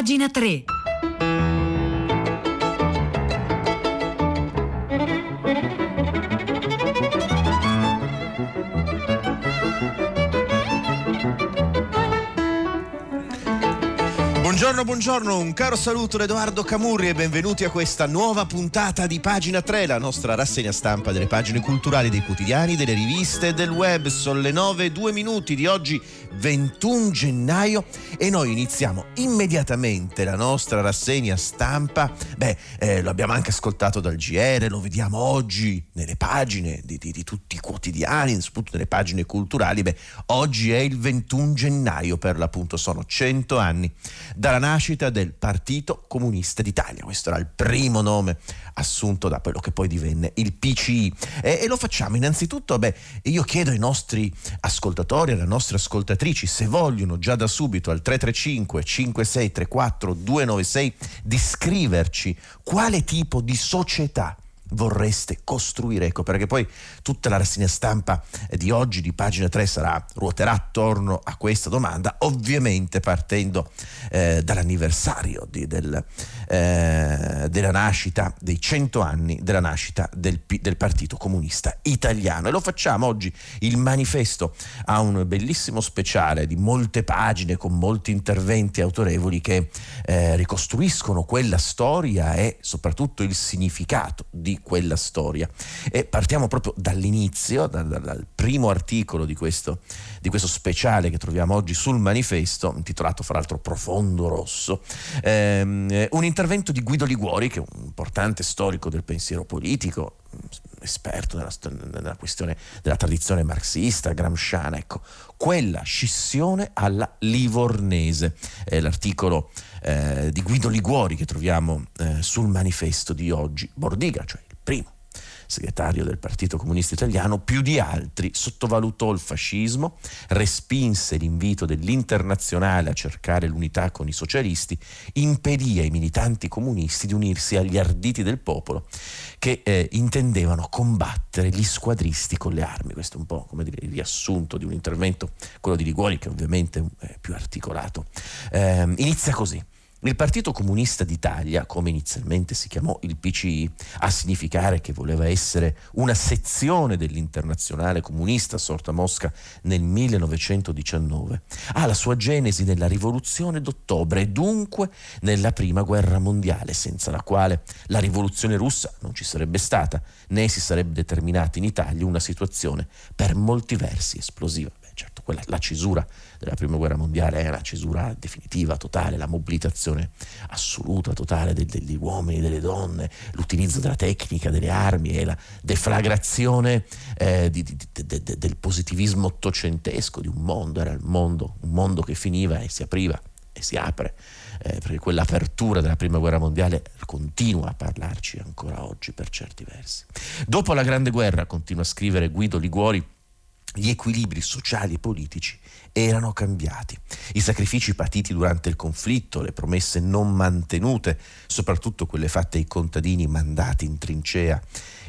Pagina 0.00 0.30
3. 0.30 0.64
Buongiorno, 14.40 14.84
buongiorno, 14.84 15.38
un 15.38 15.52
caro 15.52 15.76
saluto 15.76 16.16
da 16.16 16.24
Edoardo 16.24 16.62
Camurri 16.62 17.08
e 17.08 17.14
benvenuti 17.14 17.64
a 17.64 17.70
questa 17.70 18.06
nuova 18.06 18.46
puntata 18.46 19.06
di 19.06 19.20
Pagina 19.20 19.62
3, 19.62 19.86
la 19.86 19.98
nostra 19.98 20.34
rassegna 20.34 20.72
stampa 20.72 21.12
delle 21.12 21.26
pagine 21.26 21.60
culturali 21.60 22.08
dei 22.08 22.22
quotidiani, 22.22 22.76
delle 22.76 22.94
riviste 22.94 23.48
e 23.48 23.54
del 23.54 23.70
web. 23.70 24.08
Sono 24.08 24.40
le 24.40 24.50
9 24.50 24.86
e 24.86 24.92
2 24.92 25.12
minuti 25.12 25.54
di 25.54 25.66
oggi 25.66 26.00
21 26.32 27.10
gennaio 27.10 27.84
e 28.18 28.30
noi 28.30 28.52
iniziamo 28.52 29.06
immediatamente 29.14 30.24
la 30.24 30.36
nostra 30.36 30.80
rassegna 30.80 31.36
stampa. 31.36 32.12
Beh, 32.36 32.56
eh, 32.78 33.02
lo 33.02 33.10
abbiamo 33.10 33.32
anche 33.32 33.50
ascoltato 33.50 34.00
dal 34.00 34.16
GR, 34.16 34.66
lo 34.68 34.80
vediamo 34.80 35.18
oggi 35.18 35.84
nelle 35.92 36.16
pagine 36.16 36.80
di, 36.84 36.98
di, 36.98 37.12
di 37.12 37.24
tutti 37.24 37.56
i 37.56 37.60
quotidiani, 37.60 38.40
soprattutto 38.40 38.76
nelle 38.76 38.88
pagine 38.88 39.24
culturali. 39.24 39.82
Beh, 39.82 39.96
oggi 40.26 40.72
è 40.72 40.78
il 40.78 40.98
21 40.98 41.54
gennaio 41.54 42.16
per 42.16 42.38
l'appunto, 42.38 42.76
sono 42.76 43.04
100 43.04 43.58
anni 43.58 43.92
dalla 44.34 44.58
nascita 44.58 45.10
del 45.10 45.32
Partito 45.32 46.04
Comunista 46.08 46.62
d'Italia. 46.62 47.04
Questo 47.04 47.30
era 47.30 47.38
il 47.38 47.48
primo 47.54 48.00
nome 48.00 48.38
assunto 48.80 49.28
da 49.28 49.40
quello 49.40 49.60
che 49.60 49.70
poi 49.70 49.88
divenne 49.88 50.32
il 50.34 50.52
PCI. 50.52 51.14
E, 51.42 51.60
e 51.62 51.66
lo 51.66 51.76
facciamo 51.76 52.16
innanzitutto, 52.16 52.78
beh, 52.78 52.94
io 53.24 53.42
chiedo 53.42 53.70
ai 53.70 53.78
nostri 53.78 54.32
ascoltatori, 54.60 55.32
alle 55.32 55.44
nostre 55.44 55.76
ascoltatrici, 55.76 56.46
se 56.46 56.66
vogliono 56.66 57.18
già 57.18 57.36
da 57.36 57.46
subito 57.46 57.90
al 57.90 58.02
335 58.02 58.82
5634 58.82 60.14
296 60.14 60.94
di 61.22 61.38
scriverci 61.38 62.36
quale 62.62 63.04
tipo 63.04 63.40
di 63.40 63.54
società 63.54 64.36
vorreste 64.70 65.40
costruire? 65.44 66.06
Ecco, 66.06 66.22
perché 66.22 66.46
poi 66.46 66.66
tutta 67.02 67.28
la 67.28 67.36
rassegna 67.36 67.68
stampa 67.68 68.22
di 68.50 68.70
oggi, 68.70 69.00
di 69.00 69.12
pagina 69.12 69.48
3, 69.48 69.66
sarà, 69.66 70.04
ruoterà 70.14 70.52
attorno 70.52 71.20
a 71.22 71.36
questa 71.36 71.68
domanda, 71.68 72.16
ovviamente 72.20 73.00
partendo 73.00 73.70
eh, 74.10 74.42
dall'anniversario 74.42 75.46
di, 75.48 75.66
del, 75.66 76.04
eh, 76.48 77.46
della 77.50 77.70
nascita, 77.70 78.34
dei 78.40 78.60
100 78.60 79.00
anni 79.00 79.38
della 79.42 79.60
nascita 79.60 80.08
del, 80.14 80.40
del, 80.60 80.76
Partito 80.76 81.16
Comunista 81.16 81.78
Italiano. 81.82 82.48
E 82.48 82.50
lo 82.50 82.60
facciamo 82.60 83.06
oggi, 83.06 83.32
il 83.60 83.76
manifesto 83.76 84.54
ha 84.86 85.00
un 85.00 85.24
bellissimo 85.26 85.80
speciale 85.80 86.46
di 86.46 86.56
molte 86.56 87.02
pagine 87.02 87.56
con 87.56 87.76
molti 87.76 88.10
interventi 88.10 88.80
autorevoli 88.80 89.40
che 89.40 89.70
eh, 90.04 90.36
ricostruiscono 90.36 91.24
quella 91.24 91.58
storia 91.58 92.34
e 92.34 92.58
soprattutto 92.60 93.22
il 93.22 93.34
significato 93.34 94.26
di 94.30 94.59
quella 94.62 94.96
storia. 94.96 95.48
E 95.90 96.04
partiamo 96.04 96.48
proprio 96.48 96.74
dall'inizio, 96.76 97.66
dal, 97.66 97.86
dal 97.86 98.26
primo 98.34 98.70
articolo 98.70 99.24
di 99.24 99.34
questo, 99.34 99.80
di 100.20 100.28
questo, 100.28 100.48
speciale 100.48 101.10
che 101.10 101.18
troviamo 101.18 101.54
oggi 101.54 101.74
sul 101.74 101.98
manifesto, 101.98 102.72
intitolato 102.76 103.22
fra 103.22 103.34
l'altro 103.34 103.58
Profondo 103.58 104.28
Rosso, 104.28 104.82
ehm, 105.22 106.08
un 106.10 106.24
intervento 106.24 106.72
di 106.72 106.82
Guido 106.82 107.04
Liguori, 107.04 107.48
che 107.48 107.60
è 107.60 107.64
un 107.66 107.84
importante 107.84 108.42
storico 108.42 108.90
del 108.90 109.04
pensiero 109.04 109.44
politico, 109.44 110.16
esperto 110.80 111.36
nella, 111.36 111.52
nella, 111.92 112.16
questione 112.16 112.56
della 112.82 112.96
tradizione 112.96 113.42
marxista, 113.42 114.12
gramsciana, 114.12 114.76
ecco, 114.78 115.02
quella 115.36 115.82
scissione 115.82 116.70
alla 116.72 117.16
livornese. 117.20 118.36
È 118.64 118.80
l'articolo 118.80 119.50
eh, 119.82 120.30
di 120.32 120.42
Guido 120.42 120.68
Liguori 120.68 121.16
che 121.16 121.24
troviamo 121.24 121.84
eh, 121.98 122.22
sul 122.22 122.48
manifesto 122.48 123.12
di 123.12 123.30
oggi, 123.30 123.70
Bordiga, 123.74 124.24
cioè 124.24 124.40
primo 124.70 124.98
segretario 125.50 126.04
del 126.04 126.18
Partito 126.18 126.56
Comunista 126.56 126.94
Italiano, 126.94 127.40
più 127.40 127.60
di 127.60 127.80
altri 127.80 128.30
sottovalutò 128.32 129.10
il 129.10 129.18
fascismo, 129.18 129.98
respinse 130.28 131.16
l'invito 131.16 131.66
dell'internazionale 131.66 132.90
a 132.90 132.92
cercare 132.92 133.48
l'unità 133.48 133.90
con 133.90 134.06
i 134.06 134.12
socialisti, 134.12 134.78
impedì 135.14 135.80
ai 135.80 135.90
militanti 135.90 136.46
comunisti 136.46 137.08
di 137.08 137.14
unirsi 137.14 137.56
agli 137.56 137.78
arditi 137.78 138.22
del 138.22 138.38
popolo 138.38 138.86
che 139.40 139.62
eh, 139.64 139.88
intendevano 139.92 140.68
combattere 140.70 141.48
gli 141.48 141.64
squadristi 141.64 142.36
con 142.36 142.52
le 142.52 142.62
armi. 142.62 142.92
Questo 142.92 143.16
è 143.16 143.18
un 143.20 143.26
po' 143.26 143.44
come 143.46 143.64
dire, 143.64 143.78
il 143.80 143.90
riassunto 143.90 144.56
di 144.56 144.64
un 144.64 144.72
intervento, 144.72 145.32
quello 145.60 145.76
di 145.76 145.82
Liguori, 145.82 146.18
che 146.18 146.28
ovviamente 146.28 146.84
è 147.00 147.16
più 147.20 147.34
articolato. 147.34 148.06
Eh, 148.52 148.82
inizia 148.82 149.32
così. 149.32 149.60
Il 150.02 150.16
Partito 150.16 150.52
Comunista 150.52 151.04
d'Italia, 151.04 151.66
come 151.66 151.90
inizialmente 151.90 152.54
si 152.54 152.68
chiamò 152.68 152.98
il 153.02 153.18
PCI, 153.18 153.70
a 153.98 154.08
significare 154.08 154.80
che 154.80 154.94
voleva 154.94 155.28
essere 155.28 155.76
una 155.96 156.14
sezione 156.14 156.96
dell'internazionale 156.96 158.00
comunista 158.00 158.56
sorta 158.56 158.92
a 158.92 158.94
Mosca 158.94 159.30
nel 159.64 159.82
1919, 159.82 161.42
ha 161.74 161.84
la 161.84 161.92
sua 161.92 162.16
genesi 162.16 162.64
nella 162.64 162.86
rivoluzione 162.86 163.60
d'ottobre 163.60 164.22
e 164.22 164.28
dunque 164.28 164.88
nella 165.20 165.52
prima 165.52 165.82
guerra 165.82 166.18
mondiale, 166.18 166.72
senza 166.72 167.10
la 167.10 167.22
quale 167.22 167.62
la 167.88 167.98
rivoluzione 167.98 168.56
russa 168.56 168.90
non 169.00 169.14
ci 169.14 169.24
sarebbe 169.24 169.58
stata, 169.58 170.02
né 170.28 170.48
si 170.48 170.60
sarebbe 170.60 170.94
determinata 170.94 171.58
in 171.58 171.64
Italia 171.64 172.06
una 172.06 172.20
situazione 172.20 172.88
per 173.14 173.34
molti 173.34 173.76
versi 173.76 174.16
esplosiva. 174.16 174.79
Quella, 175.30 175.42
la 175.46 175.58
cesura 175.58 176.04
della 176.40 176.56
prima 176.56 176.76
guerra 176.76 176.96
mondiale 176.96 177.40
è 177.42 177.50
la 177.50 177.60
cesura 177.60 178.12
definitiva, 178.18 178.76
totale, 178.76 179.16
la 179.16 179.26
mobilitazione 179.26 180.10
assoluta, 180.48 181.12
totale 181.12 181.54
degli 181.54 181.96
uomini, 181.96 182.40
delle 182.40 182.58
donne, 182.58 183.08
l'utilizzo 183.34 183.78
della 183.78 183.94
tecnica, 183.94 184.50
delle 184.50 184.70
armi 184.70 185.10
e 185.10 185.24
la 185.24 185.36
deflagrazione 185.62 186.84
eh, 187.16 187.48
di, 187.48 187.62
di, 187.62 187.76
de, 187.92 188.22
de, 188.24 188.38
del 188.38 188.56
positivismo 188.56 189.28
ottocentesco 189.28 190.20
di 190.20 190.26
un 190.26 190.42
mondo, 190.42 190.80
era 190.80 190.90
il 190.90 191.00
mondo, 191.00 191.58
un 191.60 191.70
mondo 191.70 192.02
che 192.02 192.14
finiva 192.14 192.58
e 192.58 192.68
si 192.68 192.82
apriva 192.82 193.20
e 193.52 193.62
si 193.62 193.76
apre. 193.76 194.16
Eh, 194.62 194.80
perché 194.80 194.98
quell'apertura 194.98 195.80
della 195.80 195.96
prima 195.96 196.18
guerra 196.18 196.38
mondiale 196.38 196.82
continua 197.06 197.68
a 197.68 197.74
parlarci 197.74 198.40
ancora 198.44 198.84
oggi 198.84 199.12
per 199.12 199.28
certi 199.28 199.64
versi. 199.64 200.04
Dopo 200.44 200.74
la 200.74 200.82
Grande 200.82 201.10
Guerra, 201.10 201.46
continua 201.46 201.82
a 201.82 201.86
scrivere 201.86 202.28
Guido 202.28 202.58
Liguori, 202.58 203.02
gli 203.74 203.88
equilibri 203.88 204.40
sociali 204.40 204.94
e 204.94 204.98
politici 204.98 205.58
erano 205.92 206.32
cambiati. 206.32 206.98
I 207.34 207.40
sacrifici 207.40 207.94
patiti 207.94 208.32
durante 208.32 208.68
il 208.68 208.76
conflitto, 208.76 209.42
le 209.42 209.52
promesse 209.52 210.00
non 210.00 210.32
mantenute, 210.32 211.18
soprattutto 211.46 212.06
quelle 212.06 212.28
fatte 212.28 212.58
ai 212.58 212.66
contadini 212.66 213.26
mandati 213.26 213.84
in 213.84 213.98
trincea, 213.98 214.60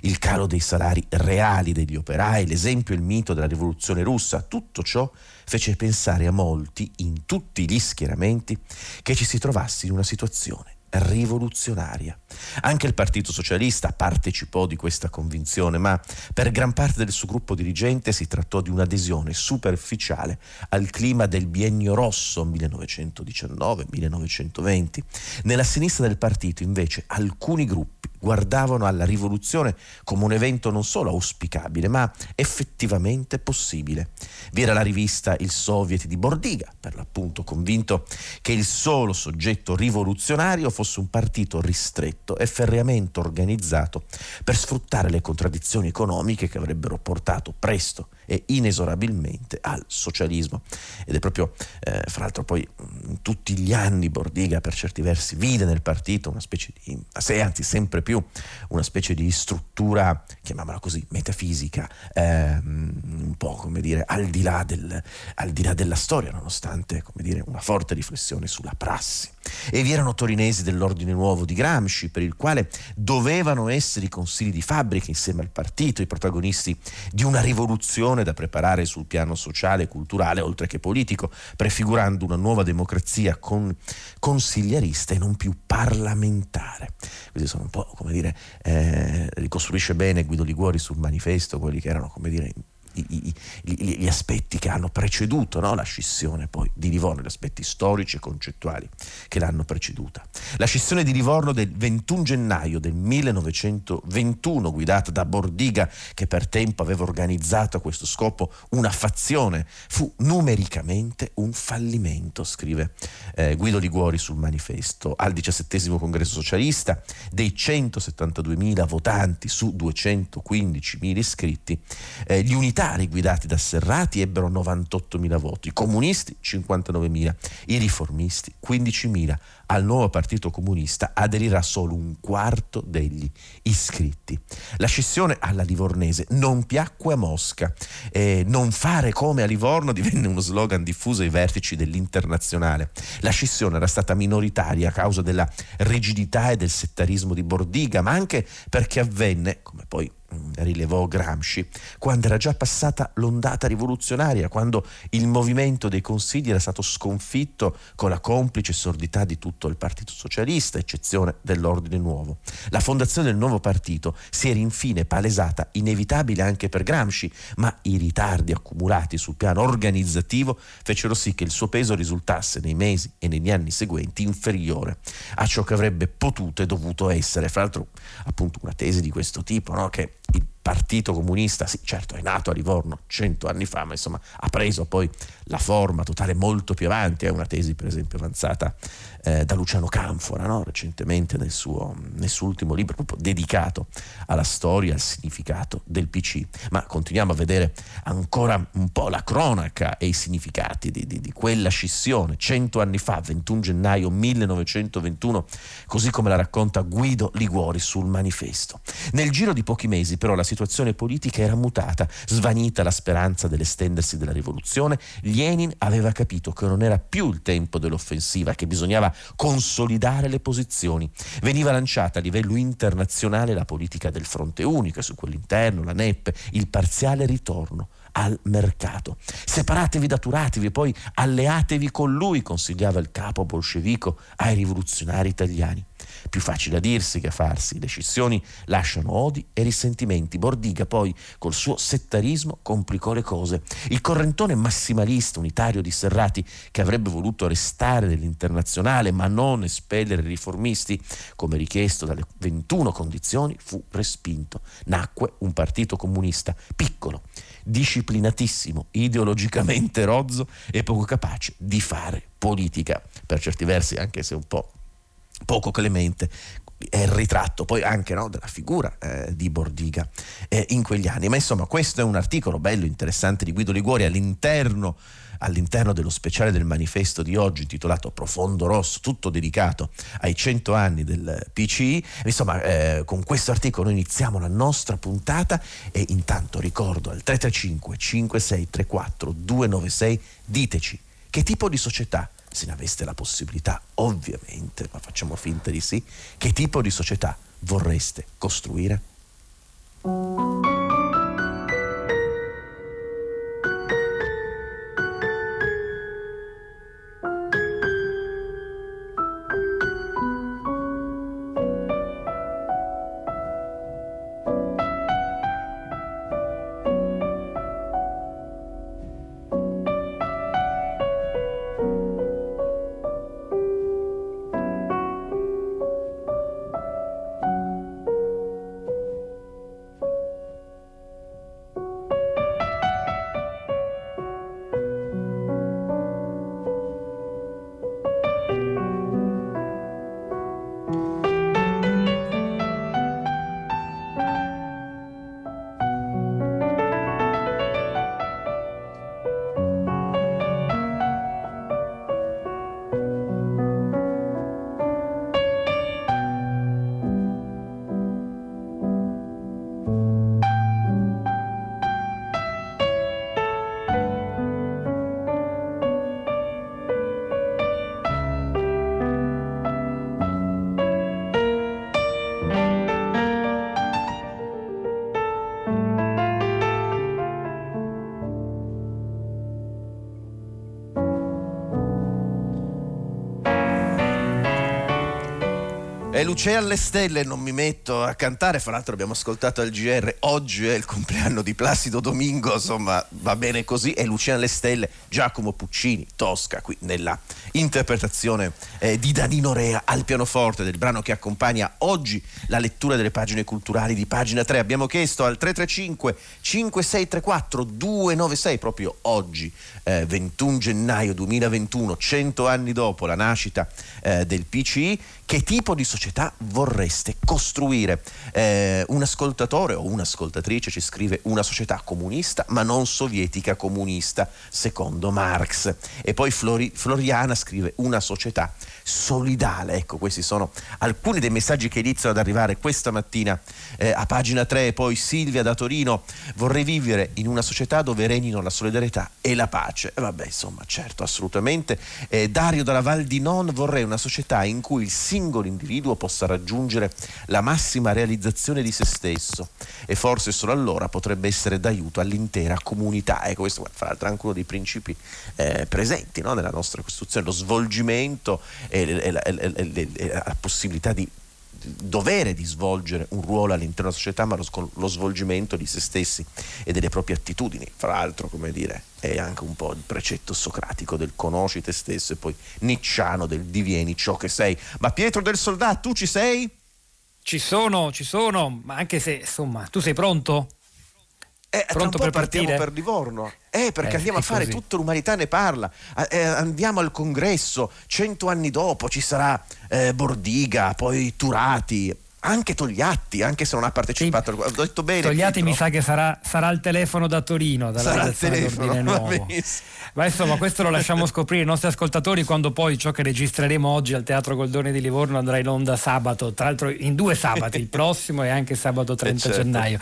il 0.01 0.19
calo 0.19 0.47
dei 0.47 0.59
salari 0.59 1.03
reali 1.09 1.71
degli 1.71 1.95
operai, 1.95 2.45
l'esempio 2.45 2.93
e 2.93 2.97
il 2.97 3.03
mito 3.03 3.33
della 3.33 3.47
rivoluzione 3.47 4.03
russa, 4.03 4.41
tutto 4.41 4.83
ciò 4.83 5.09
fece 5.45 5.75
pensare 5.75 6.27
a 6.27 6.31
molti, 6.31 6.91
in 6.97 7.25
tutti 7.25 7.69
gli 7.69 7.79
schieramenti, 7.79 8.57
che 9.01 9.15
ci 9.15 9.25
si 9.25 9.37
trovasse 9.37 9.87
in 9.87 9.93
una 9.93 10.03
situazione 10.03 10.79
rivoluzionaria. 10.91 12.17
Anche 12.61 12.87
il 12.87 12.93
Partito 12.93 13.31
Socialista 13.31 13.91
partecipò 13.91 14.65
di 14.65 14.75
questa 14.75 15.09
convinzione, 15.09 15.77
ma 15.77 15.99
per 16.33 16.51
gran 16.51 16.73
parte 16.73 17.03
del 17.03 17.11
suo 17.11 17.27
gruppo 17.27 17.55
dirigente 17.55 18.11
si 18.11 18.27
trattò 18.27 18.61
di 18.61 18.69
un'adesione 18.69 19.33
superficiale 19.33 20.39
al 20.69 20.89
clima 20.89 21.25
del 21.25 21.47
biennio 21.47 21.93
rosso 21.93 22.45
1919-1920. 22.45 24.99
Nella 25.43 25.63
sinistra 25.63 26.07
del 26.07 26.17
partito, 26.17 26.63
invece, 26.63 27.03
alcuni 27.07 27.65
gruppi 27.65 28.09
guardavano 28.21 28.85
alla 28.85 29.03
rivoluzione 29.03 29.75
come 30.03 30.25
un 30.25 30.31
evento 30.31 30.69
non 30.69 30.83
solo 30.83 31.09
auspicabile, 31.09 31.87
ma 31.87 32.09
effettivamente 32.35 33.39
possibile. 33.39 34.11
Vi 34.51 34.61
era 34.61 34.73
la 34.73 34.81
rivista 34.81 35.35
Il 35.39 35.49
Soviet 35.49 36.05
di 36.05 36.17
Bordiga, 36.17 36.71
per 36.79 36.95
l'appunto 36.95 37.43
convinto 37.43 38.05
che 38.41 38.51
il 38.51 38.63
solo 38.63 39.13
soggetto 39.13 39.75
rivoluzionario 39.75 40.69
fosse 40.69 40.80
un 40.99 41.09
partito 41.09 41.61
ristretto 41.61 42.37
e 42.37 42.45
ferreamente 42.45 43.19
organizzato 43.19 44.03
per 44.43 44.55
sfruttare 44.55 45.09
le 45.09 45.21
contraddizioni 45.21 45.87
economiche 45.87 46.47
che 46.47 46.57
avrebbero 46.57 46.97
portato 46.97 47.53
presto 47.57 48.09
e 48.25 48.43
inesorabilmente 48.47 49.59
al 49.61 49.83
socialismo. 49.87 50.61
Ed 51.05 51.15
è 51.15 51.19
proprio, 51.19 51.53
eh, 51.81 52.01
fra 52.07 52.21
l'altro 52.21 52.43
poi 52.43 52.67
in 53.07 53.21
tutti 53.21 53.57
gli 53.57 53.73
anni 53.73 54.09
Bordiga 54.09 54.61
per 54.61 54.73
certi 54.73 55.01
versi 55.01 55.35
vide 55.35 55.65
nel 55.65 55.81
partito 55.81 56.29
una 56.29 56.39
specie 56.39 56.71
di, 56.83 56.97
anzi 57.41 57.63
sempre 57.63 58.01
più, 58.01 58.23
una 58.69 58.83
specie 58.83 59.13
di 59.13 59.29
struttura, 59.31 60.23
chiamiamola 60.41 60.79
così, 60.79 61.05
metafisica, 61.09 61.89
ehm, 62.13 63.01
un 63.25 63.35
po' 63.37 63.55
come 63.55 63.81
dire 63.81 64.03
al 64.05 64.27
di, 64.27 64.41
là 64.41 64.63
del, 64.63 65.01
al 65.35 65.51
di 65.51 65.63
là 65.63 65.73
della 65.73 65.95
storia, 65.95 66.31
nonostante 66.31 67.01
come 67.01 67.23
dire, 67.23 67.43
una 67.45 67.59
forte 67.59 67.93
riflessione 67.93 68.47
sulla 68.47 68.73
prassi. 68.77 69.29
E 69.71 69.81
vi 69.83 69.91
erano 69.91 70.13
torinesi 70.13 70.63
dell'ordine 70.71 71.11
nuovo 71.11 71.45
di 71.45 71.53
Gramsci, 71.53 72.09
per 72.09 72.23
il 72.23 72.35
quale 72.35 72.69
dovevano 72.95 73.69
essere 73.69 74.05
i 74.05 74.09
consigli 74.09 74.51
di 74.51 74.61
fabbrica 74.61 75.05
insieme 75.09 75.41
al 75.41 75.49
partito, 75.49 76.01
i 76.01 76.07
protagonisti 76.07 76.77
di 77.11 77.23
una 77.23 77.41
rivoluzione 77.41 78.23
da 78.23 78.33
preparare 78.33 78.85
sul 78.85 79.05
piano 79.05 79.35
sociale 79.35 79.83
e 79.83 79.87
culturale, 79.87 80.41
oltre 80.41 80.67
che 80.67 80.79
politico, 80.79 81.31
prefigurando 81.55 82.25
una 82.25 82.35
nuova 82.35 82.63
democrazia 82.63 83.37
con 83.37 83.75
consigliarista 84.19 85.13
e 85.13 85.17
non 85.17 85.35
più 85.35 85.53
parlamentare. 85.65 86.93
Questi 87.31 87.47
sono 87.47 87.63
un 87.63 87.69
po', 87.69 87.91
come 87.95 88.11
dire, 88.11 88.35
eh, 88.63 89.29
ricostruisce 89.33 89.95
bene 89.95 90.23
Guido 90.23 90.43
Liguori 90.43 90.79
sul 90.79 90.97
manifesto 90.97 91.59
quelli 91.59 91.79
che 91.79 91.89
erano, 91.89 92.07
come 92.07 92.29
dire, 92.29 92.51
i, 92.93 93.33
gli 93.63 94.07
aspetti 94.07 94.59
che 94.59 94.69
hanno 94.69 94.89
preceduto 94.89 95.59
no? 95.59 95.73
la 95.73 95.83
scissione 95.83 96.47
poi 96.47 96.69
di 96.73 96.89
Livorno, 96.89 97.21
gli 97.21 97.27
aspetti 97.27 97.63
storici 97.63 98.17
e 98.17 98.19
concettuali 98.19 98.87
che 99.27 99.39
l'hanno 99.39 99.63
preceduta. 99.63 100.23
La 100.57 100.65
scissione 100.65 101.03
di 101.03 101.13
Livorno 101.13 101.51
del 101.53 101.71
21 101.71 102.23
gennaio 102.23 102.79
del 102.79 102.93
1921, 102.93 104.71
guidata 104.71 105.11
da 105.11 105.25
Bordiga, 105.25 105.89
che 106.13 106.27
per 106.27 106.47
tempo 106.47 106.83
aveva 106.83 107.03
organizzato 107.03 107.77
a 107.77 107.81
questo 107.81 108.05
scopo 108.05 108.51
una 108.71 108.91
fazione, 108.91 109.65
fu 109.67 110.11
numericamente 110.17 111.31
un 111.35 111.53
fallimento, 111.53 112.43
scrive 112.43 112.93
eh, 113.35 113.55
Guido 113.55 113.77
Liguori 113.77 114.17
sul 114.17 114.37
manifesto. 114.37 115.13
Al 115.15 115.33
diciassettesimo 115.33 115.97
congresso 115.97 116.33
socialista, 116.33 117.01
dei 117.31 117.53
172.000 117.55 118.87
votanti 118.87 119.47
su 119.47 119.75
215.000 119.77 121.17
iscritti, 121.17 121.79
eh, 122.25 122.43
gli 122.43 122.53
unitari 122.53 122.79
militari 122.81 123.07
guidati 123.07 123.45
da 123.45 123.57
Serrati 123.57 124.21
ebbero 124.21 124.49
98.000 124.49 125.37
voti, 125.37 125.67
i 125.67 125.71
comunisti 125.73 126.35
59.000, 126.43 127.35
i 127.67 127.77
riformisti 127.77 128.51
15.000. 128.67 129.37
Al 129.67 129.85
nuovo 129.85 130.09
partito 130.09 130.49
comunista 130.49 131.11
aderirà 131.13 131.61
solo 131.61 131.93
un 131.93 132.15
quarto 132.19 132.83
degli 132.83 133.29
iscritti. 133.61 134.37
La 134.77 134.87
scissione 134.87 135.37
alla 135.39 135.61
livornese 135.61 136.25
non 136.29 136.65
piacque 136.65 137.13
a 137.13 137.17
Mosca. 137.17 137.71
Eh, 138.11 138.43
non 138.47 138.71
fare 138.71 139.11
come 139.11 139.43
a 139.43 139.45
Livorno 139.45 139.91
divenne 139.93 140.27
uno 140.27 140.39
slogan 140.39 140.83
diffuso 140.83 141.21
ai 141.21 141.29
vertici 141.29 141.75
dell'internazionale. 141.75 142.89
La 143.19 143.29
scissione 143.29 143.75
era 143.75 143.87
stata 143.87 144.15
minoritaria 144.15 144.89
a 144.89 144.91
causa 144.91 145.21
della 145.21 145.47
rigidità 145.77 146.49
e 146.49 146.57
del 146.57 146.71
settarismo 146.71 147.35
di 147.35 147.43
Bordiga, 147.43 148.01
ma 148.01 148.09
anche 148.09 148.45
perché 148.69 148.99
avvenne, 148.99 149.59
come 149.61 149.83
poi 149.87 150.11
rilevò 150.55 151.07
Gramsci, 151.07 151.67
quando 151.97 152.27
era 152.27 152.37
già 152.37 152.53
passata 152.53 153.11
l'ondata 153.15 153.67
rivoluzionaria, 153.67 154.47
quando 154.47 154.85
il 155.11 155.27
movimento 155.27 155.89
dei 155.89 156.01
consigli 156.01 156.49
era 156.49 156.59
stato 156.59 156.81
sconfitto 156.81 157.77
con 157.95 158.09
la 158.09 158.19
complice 158.19 158.73
sordità 158.73 159.25
di 159.25 159.37
tutto 159.37 159.67
il 159.67 159.77
Partito 159.77 160.11
Socialista, 160.11 160.77
eccezione 160.77 161.35
dell'Ordine 161.41 161.97
Nuovo. 161.97 162.37
La 162.69 162.79
fondazione 162.79 163.27
del 163.27 163.37
nuovo 163.37 163.59
partito 163.59 164.15
si 164.29 164.49
era 164.49 164.59
infine 164.59 165.05
palesata 165.05 165.69
inevitabile 165.73 166.41
anche 166.41 166.69
per 166.69 166.83
Gramsci, 166.83 167.31
ma 167.57 167.75
i 167.83 167.97
ritardi 167.97 168.51
accumulati 168.51 169.17
sul 169.17 169.35
piano 169.35 169.61
organizzativo 169.61 170.57
fecero 170.83 171.13
sì 171.13 171.35
che 171.35 171.43
il 171.43 171.51
suo 171.51 171.67
peso 171.67 171.95
risultasse 171.95 172.59
nei 172.59 172.73
mesi 172.73 173.11
e 173.17 173.27
negli 173.27 173.51
anni 173.51 173.71
seguenti 173.71 174.23
inferiore 174.23 174.97
a 175.35 175.45
ciò 175.45 175.63
che 175.63 175.73
avrebbe 175.73 176.07
potuto 176.07 176.61
e 176.61 176.65
dovuto 176.65 177.09
essere. 177.09 177.49
Fra 177.49 177.61
l'altro, 177.61 177.87
appunto, 178.25 178.59
una 178.61 178.73
tesi 178.73 179.01
di 179.01 179.09
questo 179.09 179.43
tipo, 179.43 179.73
no? 179.73 179.89
che 179.89 180.19
Partito 180.61 181.13
Comunista, 181.13 181.65
sì, 181.65 181.79
certo 181.83 182.15
è 182.15 182.21
nato 182.21 182.51
a 182.51 182.53
Livorno 182.53 182.99
cento 183.07 183.47
anni 183.47 183.65
fa, 183.65 183.83
ma 183.83 183.93
insomma 183.93 184.19
ha 184.39 184.49
preso 184.49 184.85
poi 184.85 185.09
la 185.45 185.57
forma 185.57 186.03
totale 186.03 186.35
molto 186.35 186.73
più 186.73 186.85
avanti. 186.85 187.25
È 187.25 187.29
una 187.29 187.45
tesi, 187.45 187.73
per 187.73 187.87
esempio, 187.87 188.19
avanzata 188.19 188.75
eh, 189.23 189.45
da 189.45 189.55
Luciano 189.55 189.87
Canfora, 189.87 190.45
no? 190.45 190.63
recentemente 190.63 191.37
nel 191.37 191.51
suo, 191.51 191.95
nel 192.15 192.29
suo, 192.29 192.47
ultimo 192.47 192.73
libro, 192.73 192.95
proprio 192.95 193.17
dedicato 193.19 193.87
alla 194.27 194.43
storia, 194.43 194.93
al 194.93 194.99
significato 194.99 195.81
del 195.85 196.07
PC. 196.07 196.41
Ma 196.71 196.83
continuiamo 196.83 197.31
a 197.31 197.35
vedere 197.35 197.73
ancora 198.03 198.65
un 198.73 198.89
po' 198.89 199.09
la 199.09 199.23
cronaca 199.23 199.97
e 199.97 200.07
i 200.07 200.13
significati 200.13 200.91
di, 200.91 201.05
di, 201.05 201.19
di 201.19 201.31
quella 201.31 201.69
scissione, 201.69 202.35
cento 202.37 202.81
anni 202.81 202.97
fa, 202.97 203.21
21 203.23 203.59
gennaio 203.61 204.09
1921, 204.09 205.45
così 205.85 206.09
come 206.09 206.29
la 206.29 206.35
racconta 206.35 206.81
Guido 206.81 207.31
Liguori 207.35 207.79
sul 207.79 208.05
manifesto. 208.05 208.79
Nel 209.13 209.29
giro 209.31 209.53
di 209.53 209.63
pochi 209.63 209.87
mesi, 209.87 210.17
però, 210.17 210.35
la 210.35 210.43
situazione 210.43 210.93
politica 210.93 211.41
era 211.41 211.55
mutata, 211.55 212.07
svanita 212.25 212.83
la 212.83 212.91
speranza 212.91 213.47
dell'estendersi 213.47 214.17
della 214.17 214.31
rivoluzione, 214.31 214.97
Lenin 215.21 215.71
aveva 215.79 216.11
capito 216.11 216.51
che 216.51 216.65
non 216.65 216.81
era 216.81 216.97
più 216.97 217.29
il 217.31 217.41
tempo 217.41 217.79
dell'offensiva, 217.79 218.53
che 218.53 218.67
bisognava 218.67 219.10
consolidare 219.35 220.27
le 220.27 220.39
posizioni. 220.39 221.09
Veniva 221.41 221.71
lanciata 221.71 222.19
a 222.19 222.21
livello 222.21 222.55
internazionale 222.55 223.53
la 223.53 223.65
politica 223.65 224.09
del 224.09 224.25
fronte 224.25 224.63
unico 224.63 224.99
e 224.99 225.03
su 225.03 225.15
quell'interno 225.15 225.83
la 225.83 225.93
NEP, 225.93 226.31
il 226.51 226.67
parziale 226.67 227.25
ritorno 227.25 227.89
al 228.13 228.37
mercato. 228.43 229.17
Separatevi 229.45 230.07
da 230.07 230.17
Turatevi 230.17 230.67
e 230.67 230.71
poi 230.71 230.93
alleatevi 231.13 231.91
con 231.91 232.13
lui, 232.13 232.41
consigliava 232.41 232.99
il 232.99 233.11
capo 233.11 233.45
bolscevico 233.45 234.17
ai 234.37 234.55
rivoluzionari 234.55 235.29
italiani. 235.29 235.85
Più 236.31 236.39
facile 236.39 236.77
a 236.77 236.79
dirsi 236.79 237.19
che 237.19 237.27
a 237.27 237.31
farsi. 237.31 237.77
Le 237.77 237.87
scissioni 237.87 238.41
lasciano 238.67 239.11
odi 239.11 239.45
e 239.51 239.63
risentimenti. 239.63 240.37
Bordiga 240.37 240.85
poi, 240.85 241.13
col 241.37 241.53
suo 241.53 241.75
settarismo, 241.75 242.59
complicò 242.61 243.11
le 243.11 243.21
cose. 243.21 243.63
Il 243.89 243.99
correntone 243.99 244.55
massimalista 244.55 245.39
unitario 245.39 245.81
di 245.81 245.91
Serrati, 245.91 246.41
che 246.71 246.79
avrebbe 246.79 247.09
voluto 247.09 247.47
restare 247.47 248.07
nell'internazionale 248.07 249.11
ma 249.11 249.27
non 249.27 249.65
espellere 249.65 250.21
i 250.21 250.27
riformisti, 250.27 250.97
come 251.35 251.57
richiesto 251.57 252.05
dalle 252.05 252.23
21 252.37 252.93
condizioni, 252.93 253.57
fu 253.59 253.83
respinto. 253.91 254.61
Nacque 254.85 255.33
un 255.39 255.51
partito 255.51 255.97
comunista 255.97 256.55
piccolo, 256.77 257.23
disciplinatissimo, 257.65 258.85
ideologicamente 258.91 260.05
rozzo 260.05 260.47
e 260.71 260.81
poco 260.83 261.03
capace 261.03 261.55
di 261.57 261.81
fare 261.81 262.23
politica. 262.37 263.03
Per 263.25 263.37
certi 263.37 263.65
versi, 263.65 263.95
anche 263.95 264.23
se 264.23 264.33
un 264.33 264.47
po' 264.47 264.71
poco 265.45 265.71
clemente 265.71 266.29
è 266.89 266.99
il 266.99 267.07
ritratto 267.09 267.65
poi 267.65 267.83
anche 267.83 268.13
no, 268.13 268.29
della 268.29 268.47
figura 268.47 268.95
eh, 268.99 269.35
di 269.35 269.49
Bordiga 269.49 270.07
eh, 270.47 270.65
in 270.69 270.83
quegli 270.83 271.07
anni. 271.07 271.27
Ma 271.27 271.35
insomma, 271.35 271.65
questo 271.65 272.01
è 272.01 272.03
un 272.03 272.15
articolo 272.15 272.59
bello, 272.59 272.85
interessante 272.85 273.45
di 273.45 273.51
Guido 273.51 273.71
Liguori 273.71 274.03
all'interno, 274.05 274.97
all'interno 275.39 275.93
dello 275.93 276.09
speciale 276.09 276.51
del 276.51 276.65
manifesto 276.65 277.23
di 277.23 277.35
oggi 277.35 277.63
intitolato 277.63 278.11
Profondo 278.11 278.67
Rosso, 278.67 278.99
tutto 279.01 279.29
dedicato 279.29 279.89
ai 280.21 280.35
100 280.35 280.73
anni 280.73 281.03
del 281.03 281.47
PCI. 281.53 282.03
Insomma, 282.25 282.61
eh, 282.61 283.03
con 283.05 283.23
questo 283.23 283.51
articolo 283.51 283.89
iniziamo 283.89 284.39
la 284.39 284.47
nostra 284.47 284.97
puntata 284.97 285.61
e 285.91 286.05
intanto 286.09 286.59
ricordo 286.59 287.09
al 287.09 287.23
335 287.23 287.97
5634 287.97 289.31
296 289.31 290.21
diteci 290.45 290.99
che 291.29 291.43
tipo 291.43 291.69
di 291.69 291.77
società 291.77 292.29
se 292.51 292.65
ne 292.65 292.73
aveste 292.73 293.05
la 293.05 293.13
possibilità, 293.13 293.81
ovviamente, 293.95 294.87
ma 294.91 294.99
facciamo 294.99 295.35
finta 295.35 295.71
di 295.71 295.81
sì, 295.81 296.03
che 296.37 296.53
tipo 296.53 296.81
di 296.81 296.89
società 296.89 297.37
vorreste 297.59 298.25
costruire? 298.37 299.01
Luce 386.31 386.55
alle 386.55 386.77
stelle 386.77 387.25
non 387.25 387.41
mi 387.41 387.51
metto 387.51 388.03
a 388.03 388.13
cantare, 388.13 388.61
fra 388.61 388.71
l'altro 388.71 388.93
abbiamo 388.93 389.11
ascoltato 389.11 389.59
al 389.59 389.69
GR, 389.69 390.15
oggi 390.21 390.65
è 390.65 390.73
il 390.73 390.85
compleanno 390.85 391.41
di 391.41 391.53
Placido 391.53 391.99
Domingo, 391.99 392.53
insomma 392.53 393.05
va 393.09 393.35
bene 393.35 393.65
così, 393.65 393.91
e 393.91 394.05
Luce 394.05 394.31
alle 394.31 394.47
stelle, 394.47 394.89
Giacomo 395.09 395.51
Puccini, 395.51 396.07
Tosca, 396.15 396.61
qui 396.61 396.77
nella 396.79 397.19
interpretazione 397.51 398.53
eh, 398.79 398.97
di 398.97 399.11
Danino 399.11 399.51
Rea 399.51 399.81
al 399.83 400.05
pianoforte 400.05 400.63
del 400.63 400.77
brano 400.77 401.01
che 401.01 401.11
accompagna 401.11 401.69
oggi 401.79 402.23
la 402.47 402.59
lettura 402.59 402.95
delle 402.95 403.11
pagine 403.11 403.43
culturali 403.43 403.93
di 403.93 404.05
pagina 404.05 404.45
3. 404.45 404.57
Abbiamo 404.57 404.85
chiesto 404.85 405.25
al 405.25 405.37
335 405.37 406.15
5634 406.39 407.63
296 407.65 408.57
proprio 408.57 408.95
oggi, 409.01 409.51
eh, 409.83 410.05
21 410.05 410.57
gennaio 410.59 411.13
2021, 411.13 411.97
100 411.97 412.47
anni 412.47 412.71
dopo 412.71 413.05
la 413.05 413.15
nascita 413.15 413.67
eh, 414.01 414.25
del 414.25 414.45
PCI, 414.45 414.99
che 415.25 415.43
tipo 415.43 415.75
di 415.75 415.83
società 415.83 416.20
vorreste 416.37 417.15
costruire? 417.23 418.01
Eh, 418.33 418.83
un 418.89 419.01
ascoltatore 419.01 419.73
o 419.73 419.85
un'ascoltatrice 419.85 420.69
ci 420.69 420.81
scrive 420.81 421.19
una 421.23 421.43
società 421.43 421.81
comunista 421.83 422.45
ma 422.49 422.63
non 422.63 422.85
sovietica 422.85 423.55
comunista, 423.55 424.29
secondo 424.49 425.11
Marx. 425.11 425.73
E 426.01 426.13
poi 426.13 426.31
Flori, 426.31 426.71
Floriana 426.73 427.35
scrive 427.35 427.73
una 427.77 427.99
società 427.99 428.53
solidale. 428.83 429.73
Ecco, 429.73 429.97
questi 429.97 430.21
sono 430.21 430.51
alcuni 430.79 431.19
dei 431.19 431.29
messaggi 431.29 431.67
che 431.67 431.79
iniziano 431.79 432.11
ad 432.11 432.17
arrivare 432.17 432.57
questa 432.57 432.91
mattina 432.91 433.39
eh, 433.77 433.91
a 433.91 434.05
pagina 434.05 434.45
3. 434.45 434.67
E 434.67 434.73
poi 434.73 434.95
Silvia 434.95 435.43
da 435.43 435.55
Torino, 435.55 436.03
vorrei 436.35 436.63
vivere 436.63 437.11
in 437.15 437.27
una 437.27 437.41
società 437.41 437.81
dove 437.81 438.07
regnino 438.07 438.41
la 438.41 438.49
solidarietà 438.49 439.09
e 439.21 439.35
la 439.35 439.47
pace. 439.47 439.93
E 439.95 440.01
vabbè, 440.01 440.25
insomma, 440.25 440.63
certo, 440.65 441.03
assolutamente. 441.03 441.79
Eh, 442.09 442.29
Dario 442.29 442.63
dalla 442.63 442.81
Val 442.81 443.03
di 443.03 443.19
Non, 443.19 443.51
vorrei 443.53 443.83
una 443.83 443.97
società 443.97 444.43
in 444.43 444.61
cui 444.61 444.83
il 444.83 444.91
singolo 444.91 445.47
individuo 445.47 445.95
possa 445.95 446.10
raggiungere 446.19 446.91
la 447.27 447.41
massima 447.41 447.91
realizzazione 447.91 448.61
di 448.61 448.71
se 448.71 448.85
stesso 448.85 449.49
e 449.85 449.95
forse 449.95 450.31
solo 450.31 450.51
allora 450.51 450.89
potrebbe 450.89 451.27
essere 451.27 451.59
d'aiuto 451.59 451.99
all'intera 451.99 452.57
comunità. 452.61 453.25
Ecco, 453.25 453.41
questo 453.41 453.65
fra 453.71 453.87
l'altro 453.87 454.07
è 454.07 454.11
anche 454.11 454.25
uno 454.25 454.33
dei 454.33 454.43
principi 454.43 454.95
eh, 455.35 455.65
presenti 455.67 456.21
no? 456.21 456.33
nella 456.33 456.49
nostra 456.49 456.81
Costituzione, 456.81 457.25
lo 457.25 457.31
svolgimento 457.31 458.41
e, 458.67 458.81
e, 458.81 459.21
e, 459.23 459.89
e 459.93 460.07
la 460.07 460.35
possibilità 460.39 460.93
di 460.93 461.07
dovere 461.63 462.33
di 462.33 462.43
svolgere 462.45 463.05
un 463.09 463.21
ruolo 463.21 463.53
all'interno 463.53 463.89
della 463.89 463.95
società, 463.95 464.25
ma 464.25 464.35
lo, 464.35 464.71
lo, 464.73 464.87
svolgimento 464.87 465.55
di 465.55 465.65
se 465.65 465.79
stessi 465.79 466.25
e 466.63 466.71
delle 466.71 466.89
proprie 466.89 467.15
attitudini. 467.15 467.65
Fra 467.75 467.93
l'altro, 467.93 468.27
come 468.27 468.51
dire, 468.51 468.83
è 468.99 469.17
anche 469.17 469.43
un 469.43 469.55
po' 469.55 469.71
il 469.71 469.83
precetto 469.85 470.33
socratico 470.33 470.97
del 470.97 471.13
conosci 471.15 471.61
te 471.61 471.71
stesso 471.71 472.13
e 472.13 472.15
poi 472.15 472.35
nicciano 472.59 473.25
del 473.25 473.45
divieni 473.45 473.95
ciò 473.95 474.17
che 474.17 474.27
sei. 474.27 474.57
Ma 474.79 474.91
Pietro 474.91 475.21
del 475.21 475.37
Soldato, 475.37 475.89
tu 475.89 475.93
ci 475.93 476.05
sei? 476.05 476.49
Ci 477.23 477.37
sono, 477.37 477.91
ci 477.91 478.03
sono, 478.03 478.61
ma 478.63 478.75
anche 478.75 478.99
se, 478.99 479.13
insomma, 479.13 479.67
tu 479.69 479.79
sei 479.79 479.93
pronto? 479.93 480.49
Eh, 481.53 481.65
Pronto 481.67 481.97
per 481.97 482.11
partire? 482.11 482.55
per 482.55 482.71
Livorno. 482.71 483.31
Eh, 483.53 483.73
perché 483.73 483.95
eh, 483.95 483.97
andiamo 483.97 484.19
a 484.19 484.21
fare 484.21 484.45
così. 484.45 484.55
tutta 484.55 484.77
l'umanità 484.77 485.15
ne 485.15 485.27
parla. 485.27 485.69
Eh, 486.09 486.23
andiamo 486.23 486.79
al 486.79 486.91
congresso, 486.91 487.69
cento 487.85 488.29
anni 488.29 488.49
dopo 488.49 488.87
ci 488.87 489.01
sarà 489.01 489.43
eh, 489.67 489.93
Bordiga, 489.93 490.73
poi 490.73 491.15
Turati, 491.17 491.93
anche 492.23 492.53
Togliatti, 492.53 493.23
anche 493.23 493.45
se 493.45 493.55
non 493.55 493.65
ha 493.65 493.71
partecipato. 493.71 494.31
Sì. 494.31 494.39
Ho 494.39 494.63
detto 494.63 494.83
bene. 494.83 495.01
Togliatti 495.01 495.41
Pietro. 495.41 495.49
mi 495.49 495.55
sa 495.55 495.69
che 495.69 495.81
sarà, 495.81 496.19
sarà 496.23 496.47
al 496.47 496.59
telefono 496.59 497.07
da 497.07 497.21
Torino. 497.21 497.75
Sarà 497.77 498.03
al 498.03 498.15
telefono. 498.15 499.09
Ma 499.93 500.05
insomma, 500.05 500.37
questo 500.37 500.63
lo 500.63 500.69
lasciamo 500.69 501.05
scoprire 501.05 501.41
ai 501.41 501.47
nostri 501.47 501.67
ascoltatori 501.67 502.23
quando 502.23 502.51
poi 502.51 502.77
ciò 502.77 502.91
che 502.91 503.03
registreremo 503.03 503.67
oggi 503.67 503.93
al 503.93 504.03
Teatro 504.03 504.35
Goldoni 504.35 504.71
di 504.71 504.79
Livorno 504.81 505.17
andrà 505.17 505.37
in 505.37 505.47
onda 505.47 505.75
sabato, 505.75 506.33
tra 506.33 506.45
l'altro 506.45 506.69
in 506.69 506.95
due 506.95 507.15
sabati, 507.15 507.57
il 507.57 507.67
prossimo 507.69 508.23
e 508.23 508.29
anche 508.29 508.55
sabato 508.55 508.95
30 508.95 509.15
eh, 509.15 509.19
certo. 509.19 509.43
gennaio 509.43 509.79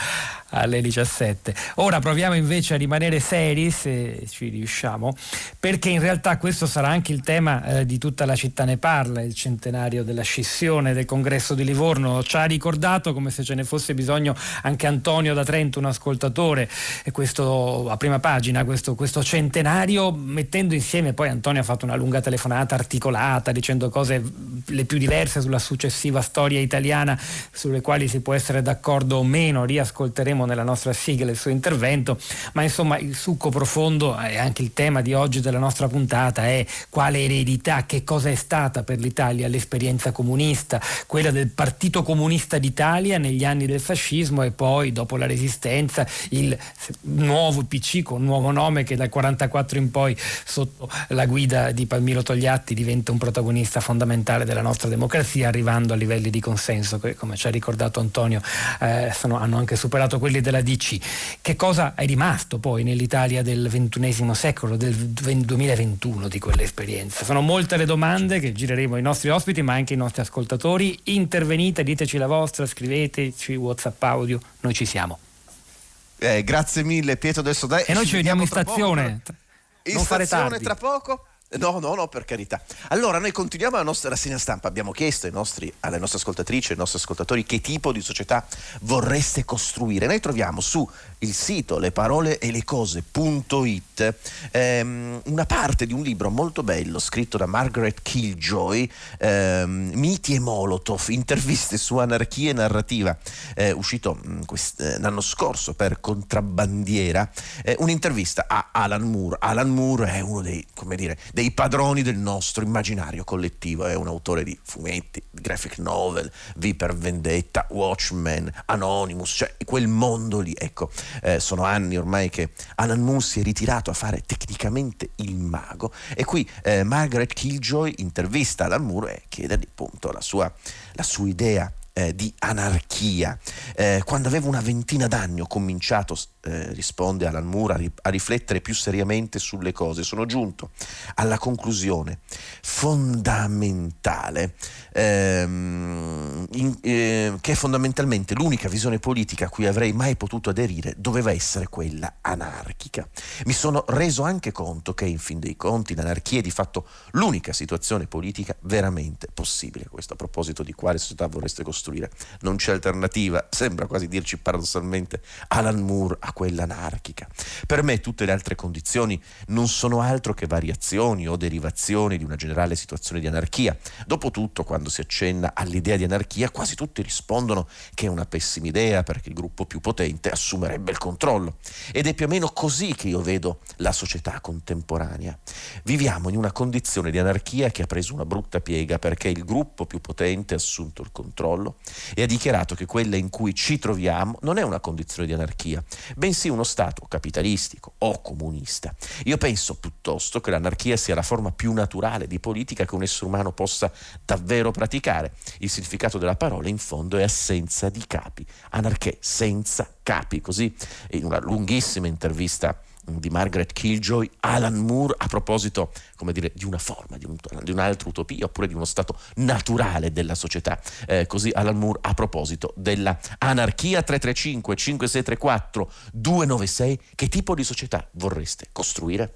alle 0.49 0.81
17. 0.81 1.53
Ora 1.75 1.99
proviamo 1.99 2.35
invece 2.35 2.73
a 2.73 2.77
rimanere 2.77 3.19
seri, 3.19 3.69
se 3.69 4.23
ci 4.29 4.49
riusciamo, 4.49 5.15
perché 5.59 5.89
in 5.89 5.99
realtà 5.99 6.37
questo 6.37 6.65
sarà 6.65 6.87
anche 6.87 7.11
il 7.11 7.21
tema 7.21 7.63
eh, 7.65 7.85
di 7.85 7.97
tutta 7.97 8.25
la 8.25 8.35
città 8.35 8.63
ne 8.63 8.77
parla, 8.77 9.21
il 9.21 9.35
centenario 9.35 10.03
della 10.03 10.23
scissione 10.23 10.93
del 10.93 11.05
congresso 11.05 11.53
di 11.53 11.63
Livorno 11.63 12.23
ci 12.29 12.37
ha 12.37 12.45
ricordato 12.45 13.11
come 13.11 13.31
se 13.31 13.43
ce 13.43 13.55
ne 13.55 13.63
fosse 13.63 13.95
bisogno 13.95 14.35
anche 14.61 14.85
Antonio 14.85 15.33
da 15.33 15.43
Trento, 15.43 15.79
un 15.79 15.85
ascoltatore, 15.85 16.69
e 17.03 17.09
questo 17.09 17.89
a 17.89 17.97
prima 17.97 18.19
pagina, 18.19 18.63
questo, 18.65 18.93
questo 18.93 19.23
centenario, 19.23 20.11
mettendo 20.11 20.75
insieme, 20.75 21.13
poi 21.13 21.29
Antonio 21.29 21.61
ha 21.61 21.63
fatto 21.63 21.85
una 21.85 21.95
lunga 21.95 22.21
telefonata 22.21 22.75
articolata 22.75 23.51
dicendo 23.51 23.89
cose 23.89 24.21
le 24.63 24.85
più 24.85 24.99
diverse 24.99 25.41
sulla 25.41 25.57
successiva 25.57 26.21
storia 26.21 26.59
italiana, 26.59 27.19
sulle 27.51 27.81
quali 27.81 28.07
si 28.07 28.19
può 28.19 28.35
essere 28.35 28.61
d'accordo 28.61 29.17
o 29.17 29.23
meno, 29.23 29.65
riascolteremo 29.65 30.45
nella 30.45 30.63
nostra 30.63 30.93
sigla 30.93 31.31
il 31.31 31.37
suo 31.37 31.49
intervento, 31.49 32.19
ma 32.53 32.61
insomma 32.61 32.99
il 32.99 33.15
succo 33.15 33.49
profondo 33.49 34.19
e 34.19 34.37
anche 34.37 34.61
il 34.61 34.73
tema 34.73 35.01
di 35.01 35.15
oggi 35.15 35.39
della 35.39 35.57
nostra 35.57 35.87
puntata 35.87 36.45
è 36.45 36.63
quale 36.91 37.23
eredità, 37.23 37.87
che 37.87 38.03
cosa 38.03 38.29
è 38.29 38.35
stata 38.35 38.83
per 38.83 38.99
l'Italia 38.99 39.47
l'esperienza 39.47 40.11
comunista, 40.11 40.79
quella 41.07 41.31
del 41.31 41.47
Partito 41.47 42.03
Comunista 42.03 42.17
comunista 42.19 42.57
d'Italia 42.57 43.17
negli 43.17 43.45
anni 43.45 43.65
del 43.65 43.79
fascismo 43.79 44.43
e 44.43 44.51
poi 44.51 44.91
dopo 44.91 45.15
la 45.15 45.25
resistenza 45.25 46.05
il 46.31 46.57
nuovo 47.03 47.63
PC 47.63 48.01
con 48.03 48.19
un 48.19 48.25
nuovo 48.25 48.51
nome 48.51 48.83
che 48.83 48.97
dal 48.97 49.07
1944 49.07 49.79
in 49.79 49.89
poi 49.89 50.17
sotto 50.43 50.89
la 51.09 51.25
guida 51.25 51.71
di 51.71 51.85
Palmiro 51.85 52.21
Togliatti 52.21 52.73
diventa 52.73 53.13
un 53.13 53.17
protagonista 53.17 53.79
fondamentale 53.79 54.43
della 54.43 54.61
nostra 54.61 54.89
democrazia 54.89 55.47
arrivando 55.47 55.93
a 55.93 55.95
livelli 55.95 56.29
di 56.29 56.41
consenso 56.41 56.99
che 56.99 57.15
come 57.15 57.37
ci 57.37 57.47
ha 57.47 57.51
ricordato 57.51 58.01
Antonio 58.01 58.41
eh, 58.81 59.13
sono, 59.15 59.37
hanno 59.37 59.55
anche 59.55 59.77
superato 59.77 60.19
quelli 60.19 60.41
della 60.41 60.61
DC. 60.61 60.97
Che 61.41 61.55
cosa 61.55 61.95
è 61.95 62.05
rimasto 62.05 62.57
poi 62.57 62.83
nell'Italia 62.83 63.41
del 63.43 63.69
XXI 63.71 64.31
secolo, 64.33 64.75
del 64.75 64.93
2021 64.93 66.27
di 66.27 66.39
quell'esperienza? 66.39 67.23
Sono 67.23 67.39
molte 67.39 67.77
le 67.77 67.85
domande 67.85 68.39
che 68.39 68.51
gireremo 68.51 68.95
ai 68.95 69.01
nostri 69.01 69.29
ospiti 69.29 69.61
ma 69.61 69.73
anche 69.73 69.93
ai 69.93 69.99
nostri 69.99 70.21
ascoltatori. 70.21 70.99
Intervenite, 71.03 71.83
diteci 71.83 72.08
diteci 72.09 72.17
la 72.17 72.27
vostra, 72.27 72.65
scriveteci 72.65 73.53
WhatsApp 73.53 74.01
audio, 74.03 74.39
noi 74.61 74.73
ci 74.73 74.85
siamo. 74.85 75.19
Eh, 76.17 76.43
grazie 76.43 76.83
mille 76.83 77.17
Pietro 77.17 77.41
del 77.41 77.55
Sodai. 77.55 77.83
E 77.85 77.93
noi 77.93 78.05
ci 78.05 78.15
vediamo 78.15 78.41
in 78.41 78.47
stazione. 78.47 79.21
In 79.83 79.93
non 79.93 80.03
stazione 80.03 80.59
tra 80.59 80.75
poco. 80.75 81.25
No, 81.57 81.79
no, 81.79 81.95
no, 81.95 82.07
per 82.07 82.25
carità. 82.25 82.61
Allora, 82.89 83.17
noi 83.17 83.31
continuiamo 83.31 83.75
la 83.75 83.81
nostra 83.81 84.09
rassegna 84.09 84.37
stampa. 84.37 84.67
Abbiamo 84.67 84.91
chiesto 84.91 85.25
nostri, 85.31 85.73
alle 85.79 85.97
nostre 85.97 86.19
ascoltatrici 86.19 86.73
ai 86.73 86.77
nostri 86.77 86.99
ascoltatori 86.99 87.43
che 87.43 87.59
tipo 87.59 87.91
di 87.91 88.01
società 88.01 88.45
vorreste 88.81 89.45
costruire. 89.45 90.05
Noi 90.05 90.19
troviamo 90.19 90.61
su 90.61 90.87
il 91.19 91.33
sito 91.33 91.79
le 91.79 91.91
ehm, 94.51 95.21
una 95.25 95.45
parte 95.45 95.87
di 95.87 95.93
un 95.93 96.03
libro 96.03 96.29
molto 96.29 96.61
bello 96.61 96.99
scritto 96.99 97.37
da 97.37 97.47
Margaret 97.47 97.99
Killjoy, 98.01 98.89
ehm, 99.17 99.91
Miti 99.95 100.35
e 100.35 100.39
Molotov, 100.39 101.09
interviste 101.09 101.77
su 101.77 101.97
anarchia 101.97 102.51
e 102.51 102.53
narrativa, 102.53 103.17
eh, 103.55 103.71
uscito 103.71 104.13
mh, 104.21 104.45
quest, 104.45 104.81
eh, 104.81 104.99
l'anno 104.99 105.21
scorso 105.21 105.73
per 105.73 105.99
Contrabbandiera, 105.99 107.27
eh, 107.63 107.75
un'intervista 107.79 108.45
a 108.47 108.69
Alan 108.71 109.01
Moore. 109.01 109.37
Alan 109.39 109.69
Moore 109.69 110.11
è 110.11 110.19
uno 110.21 110.41
dei, 110.41 110.63
dire, 110.95 111.17
dei 111.39 111.51
padroni 111.51 112.01
del 112.01 112.17
nostro 112.17 112.65
immaginario 112.65 113.23
collettivo, 113.23 113.85
è 113.85 113.95
un 113.95 114.07
autore 114.07 114.43
di 114.43 114.59
fumetti, 114.61 115.23
graphic 115.31 115.77
novel, 115.77 116.29
V 116.57 116.75
per 116.75 116.93
Vendetta, 116.93 117.65
Watchmen, 117.69 118.51
Anonymous, 118.65 119.29
cioè 119.29 119.55
quel 119.63 119.87
mondo 119.87 120.41
lì, 120.41 120.53
ecco 120.53 120.91
eh, 121.21 121.39
sono 121.39 121.63
anni 121.63 121.95
ormai 121.95 122.27
che 122.27 122.49
Alan 122.75 122.99
Moore 122.99 123.21
si 123.21 123.39
è 123.39 123.43
ritirato 123.43 123.89
a 123.89 123.93
fare 123.93 124.21
tecnicamente 124.25 125.11
il 125.15 125.33
mago. 125.35 125.93
E 126.13 126.25
qui 126.25 126.45
eh, 126.61 126.83
Margaret 126.83 127.31
Killjoy 127.31 127.93
intervista 127.99 128.65
Alan 128.65 128.83
Moore 128.83 129.15
e 129.15 129.21
chiede 129.29 129.53
appunto 129.53 130.11
la 130.11 130.19
sua, 130.19 130.53
la 130.91 131.03
sua 131.03 131.29
idea 131.29 131.71
eh, 131.99 132.15
di 132.15 132.33
anarchia. 132.39 133.37
Eh, 133.75 134.01
quando 134.05 134.29
avevo 134.29 134.47
una 134.47 134.61
ventina 134.61 135.07
d'anni 135.07 135.41
ho 135.41 135.47
cominciato, 135.47 136.17
eh, 136.41 136.71
risponde 136.73 137.25
Alan 137.27 137.45
Moore, 137.45 137.73
a, 137.73 137.77
ri- 137.77 137.91
a, 138.01 138.09
riflettere 138.09 138.61
più 138.61 138.73
seriamente 138.73 139.39
sulle 139.39 139.73
cose. 139.73 140.03
Sono 140.03 140.25
giunto 140.25 140.69
alla 141.15 141.37
conclusione 141.37 142.19
fondamentale 142.61 144.55
ehm, 144.93 146.47
in, 146.53 146.77
eh, 146.81 147.37
che 147.41 147.55
fondamentalmente 147.55 148.33
l'unica 148.35 148.69
visione 148.69 148.99
politica 148.99 149.45
a 149.45 149.49
cui 149.49 149.65
avrei 149.65 149.91
mai 149.91 150.15
potuto 150.15 150.49
aderire 150.49 150.93
doveva 150.97 151.31
essere 151.31 151.67
quella 151.67 152.19
anarchica. 152.21 153.05
Mi 153.45 153.53
sono 153.53 153.83
reso 153.87 154.23
anche 154.23 154.51
conto 154.53 154.93
che 154.93 155.05
in 155.05 155.19
fin 155.19 155.39
dei 155.39 155.57
conti 155.57 155.95
l'anarchia 155.95 156.39
è 156.39 156.41
di 156.41 156.51
fatto 156.51 156.87
l'unica 157.11 157.51
situazione 157.51 158.07
politica 158.07 158.55
veramente 158.61 159.27
possibile. 159.33 159.87
Questo 159.89 160.13
a 160.13 160.15
proposito 160.15 160.63
di 160.63 160.71
quale 160.73 160.97
società 160.97 161.27
vorreste 161.27 161.63
costruire. 161.63 161.88
Non 162.41 162.57
c'è 162.57 162.71
alternativa, 162.71 163.47
sembra 163.49 163.87
quasi 163.87 164.07
dirci 164.07 164.37
paradossalmente 164.37 165.21
Alan 165.47 165.79
Moore 165.79 166.17
a 166.19 166.33
quella 166.33 166.63
anarchica. 166.63 167.27
Per 167.65 167.83
me 167.83 167.99
tutte 167.99 168.25
le 168.25 168.31
altre 168.31 168.55
condizioni 168.55 169.21
non 169.47 169.67
sono 169.67 170.01
altro 170.01 170.33
che 170.33 170.45
variazioni 170.45 171.27
o 171.27 171.35
derivazioni 171.35 172.17
di 172.17 172.23
una 172.23 172.35
generale 172.35 172.75
situazione 172.75 173.19
di 173.19 173.27
anarchia. 173.27 173.77
Dopotutto, 174.05 174.63
quando 174.63 174.89
si 174.89 175.01
accenna 175.01 175.51
all'idea 175.53 175.97
di 175.97 176.03
anarchia, 176.03 176.49
quasi 176.49 176.75
tutti 176.75 177.01
rispondono 177.01 177.67
che 177.93 178.05
è 178.05 178.09
una 178.09 178.25
pessima 178.25 178.67
idea 178.67 179.03
perché 179.03 179.29
il 179.29 179.35
gruppo 179.35 179.65
più 179.65 179.79
potente 179.79 180.29
assumerebbe 180.29 180.91
il 180.91 180.97
controllo. 180.97 181.57
Ed 181.91 182.07
è 182.07 182.13
più 182.13 182.25
o 182.25 182.29
meno 182.29 182.49
così 182.49 182.93
che 182.93 183.07
io 183.07 183.21
vedo 183.21 183.59
la 183.77 183.91
società 183.91 184.39
contemporanea. 184.41 185.37
Viviamo 185.83 186.29
in 186.29 186.37
una 186.37 186.51
condizione 186.51 187.11
di 187.11 187.19
anarchia 187.19 187.71
che 187.71 187.83
ha 187.83 187.87
preso 187.87 188.13
una 188.13 188.25
brutta 188.25 188.59
piega 188.59 188.99
perché 188.99 189.29
il 189.29 189.45
gruppo 189.45 189.85
più 189.85 190.01
potente 190.01 190.53
ha 190.53 190.57
assunto 190.57 191.01
il 191.01 191.11
controllo 191.11 191.68
e 192.13 192.23
ha 192.23 192.25
dichiarato 192.25 192.75
che 192.75 192.85
quella 192.85 193.15
in 193.15 193.29
cui 193.29 193.53
ci 193.53 193.79
troviamo 193.79 194.37
non 194.41 194.57
è 194.57 194.61
una 194.61 194.79
condizione 194.79 195.27
di 195.27 195.33
anarchia, 195.33 195.83
bensì 196.15 196.49
uno 196.49 196.63
Stato 196.63 197.05
capitalistico 197.07 197.93
o 197.99 198.21
comunista. 198.21 198.93
Io 199.25 199.37
penso 199.37 199.75
piuttosto 199.75 200.41
che 200.41 200.51
l'anarchia 200.51 200.97
sia 200.97 201.15
la 201.15 201.21
forma 201.21 201.51
più 201.51 201.73
naturale 201.73 202.27
di 202.27 202.39
politica 202.39 202.85
che 202.85 202.95
un 202.95 203.03
essere 203.03 203.25
umano 203.25 203.51
possa 203.51 203.91
davvero 204.25 204.71
praticare. 204.71 205.33
Il 205.59 205.69
significato 205.69 206.17
della 206.17 206.35
parola 206.35 206.69
in 206.69 206.77
fondo 206.77 207.17
è 207.17 207.23
assenza 207.23 207.89
di 207.89 208.03
capi, 208.05 208.45
anarchia 208.71 209.13
senza 209.19 209.89
capi, 210.03 210.41
così 210.41 210.73
in 211.11 211.25
una 211.25 211.39
lunghissima 211.39 212.07
intervista 212.07 212.77
di 213.05 213.29
Margaret 213.29 213.73
Killjoy, 213.73 214.29
Alan 214.41 214.75
Moore 214.75 215.15
a 215.17 215.27
proposito 215.27 215.91
come 216.15 216.31
dire, 216.31 216.51
di 216.53 216.65
una 216.65 216.77
forma, 216.77 217.17
di, 217.17 217.25
un, 217.25 217.35
di, 217.63 217.71
un'altra 217.71 218.09
utopia 218.09 218.45
oppure 218.45 218.67
di 218.67 218.73
uno 218.73 218.85
stato 218.85 219.17
naturale 219.35 220.11
della 220.11 220.35
società. 220.35 220.79
Eh, 221.07 221.25
così 221.27 221.49
Alan 221.53 221.77
Moore 221.77 221.99
a 222.01 222.13
proposito 222.13 222.73
della 222.75 223.17
anarchia 223.37 224.01
335 224.03 224.75
5634 224.75 225.91
296, 226.13 226.99
che 227.15 227.27
tipo 227.29 227.55
di 227.55 227.63
società 227.63 228.07
vorreste 228.11 228.67
costruire? 228.71 229.33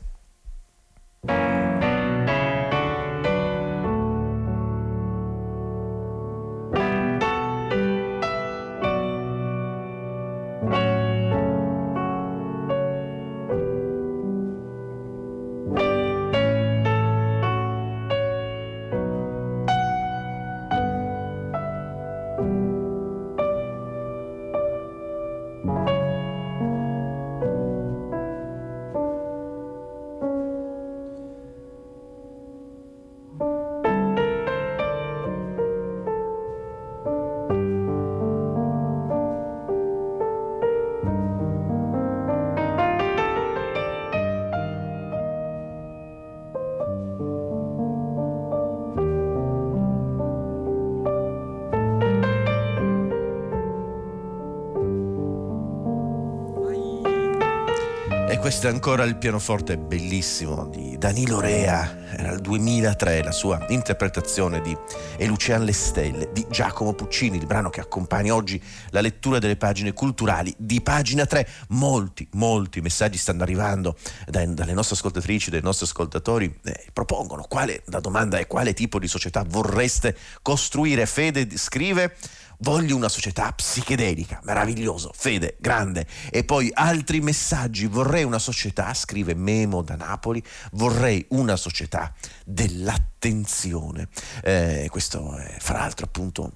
È 58.61 58.67
ancora 58.67 59.03
il 59.03 59.17
pianoforte 59.17 59.77
bellissimo 59.77 60.67
di 60.67 60.97
Danilo 60.97 61.39
Rea, 61.39 62.15
era 62.15 62.31
il 62.31 62.39
2003 62.39 63.23
la 63.23 63.31
sua 63.31 63.65
interpretazione 63.69 64.61
di 64.61 64.77
E 65.17 65.25
Lucian 65.25 65.63
le 65.63 65.73
stelle 65.73 66.29
di 66.31 66.45
Giacomo 66.49 66.93
Puccini, 66.93 67.37
il 67.37 67.45
brano 67.45 67.69
che 67.69 67.79
accompagna 67.79 68.35
oggi 68.35 68.61
la 68.91 69.01
lettura 69.01 69.39
delle 69.39 69.55
pagine 69.55 69.93
culturali 69.93 70.53
di 70.57 70.81
pagina 70.81 71.25
3. 71.25 71.47
Molti, 71.69 72.27
molti 72.33 72.81
messaggi 72.81 73.17
stanno 73.17 73.43
arrivando 73.43 73.95
dalle 74.27 74.73
nostre 74.73 74.95
ascoltatrici, 74.95 75.49
dai 75.49 75.61
nostri 75.61 75.85
ascoltatori, 75.85 76.59
eh, 76.63 76.85
propongono 76.93 77.45
quale, 77.49 77.81
la 77.85 77.99
domanda 77.99 78.37
è 78.37 78.47
quale 78.47 78.73
tipo 78.73 78.99
di 78.99 79.07
società 79.07 79.43
vorreste 79.47 80.15
costruire. 80.41 81.05
Fede 81.05 81.47
scrive 81.57 82.15
Voglio 82.63 82.95
una 82.95 83.09
società 83.09 83.51
psichedelica, 83.51 84.39
meraviglioso, 84.43 85.11
fede, 85.13 85.57
grande. 85.59 86.07
E 86.31 86.45
poi 86.45 86.71
altri 86.73 87.19
messaggi. 87.19 87.87
Vorrei 87.87 88.23
una 88.23 88.39
società, 88.39 88.93
scrive 88.93 89.35
Memo 89.35 89.81
da 89.81 89.97
Napoli, 89.97 90.41
vorrei 90.71 91.25
una 91.31 91.57
società 91.57 92.13
dell'attenzione. 92.45 94.07
Eh, 94.41 94.87
questo 94.89 95.35
è 95.35 95.57
fra 95.59 95.79
l'altro 95.79 96.05
appunto 96.05 96.53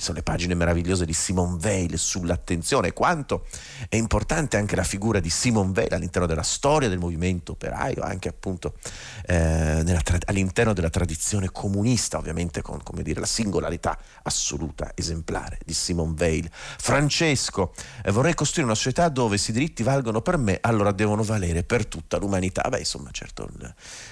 sono 0.00 0.16
le 0.16 0.22
pagine 0.22 0.54
meravigliose 0.54 1.04
di 1.04 1.12
Simone 1.12 1.58
Weil 1.62 1.98
sull'attenzione, 1.98 2.92
quanto 2.92 3.46
è 3.88 3.96
importante 3.96 4.56
anche 4.56 4.74
la 4.74 4.82
figura 4.82 5.20
di 5.20 5.30
Simone 5.30 5.72
Weil 5.74 5.92
all'interno 5.92 6.26
della 6.26 6.42
storia 6.42 6.88
del 6.88 6.98
movimento 6.98 7.52
operaio, 7.52 8.02
anche 8.02 8.28
appunto 8.28 8.74
eh, 9.26 10.00
tra- 10.02 10.18
all'interno 10.26 10.72
della 10.72 10.90
tradizione 10.90 11.50
comunista, 11.50 12.18
ovviamente 12.18 12.62
con 12.62 12.80
dire, 13.02 13.20
la 13.20 13.26
singolarità 13.26 13.98
assoluta, 14.22 14.92
esemplare 14.94 15.58
di 15.64 15.74
Simone 15.74 16.14
Weil. 16.16 16.50
Francesco, 16.50 17.72
eh, 18.02 18.10
vorrei 18.10 18.34
costruire 18.34 18.66
una 18.66 18.74
società 18.74 19.08
dove 19.08 19.38
se 19.38 19.50
i 19.50 19.54
diritti 19.54 19.82
valgono 19.82 20.22
per 20.22 20.38
me, 20.38 20.58
allora 20.60 20.92
devono 20.92 21.22
valere 21.22 21.62
per 21.62 21.86
tutta 21.86 22.16
l'umanità. 22.16 22.66
Beh, 22.68 22.78
insomma, 22.78 23.10
certo, 23.12 23.48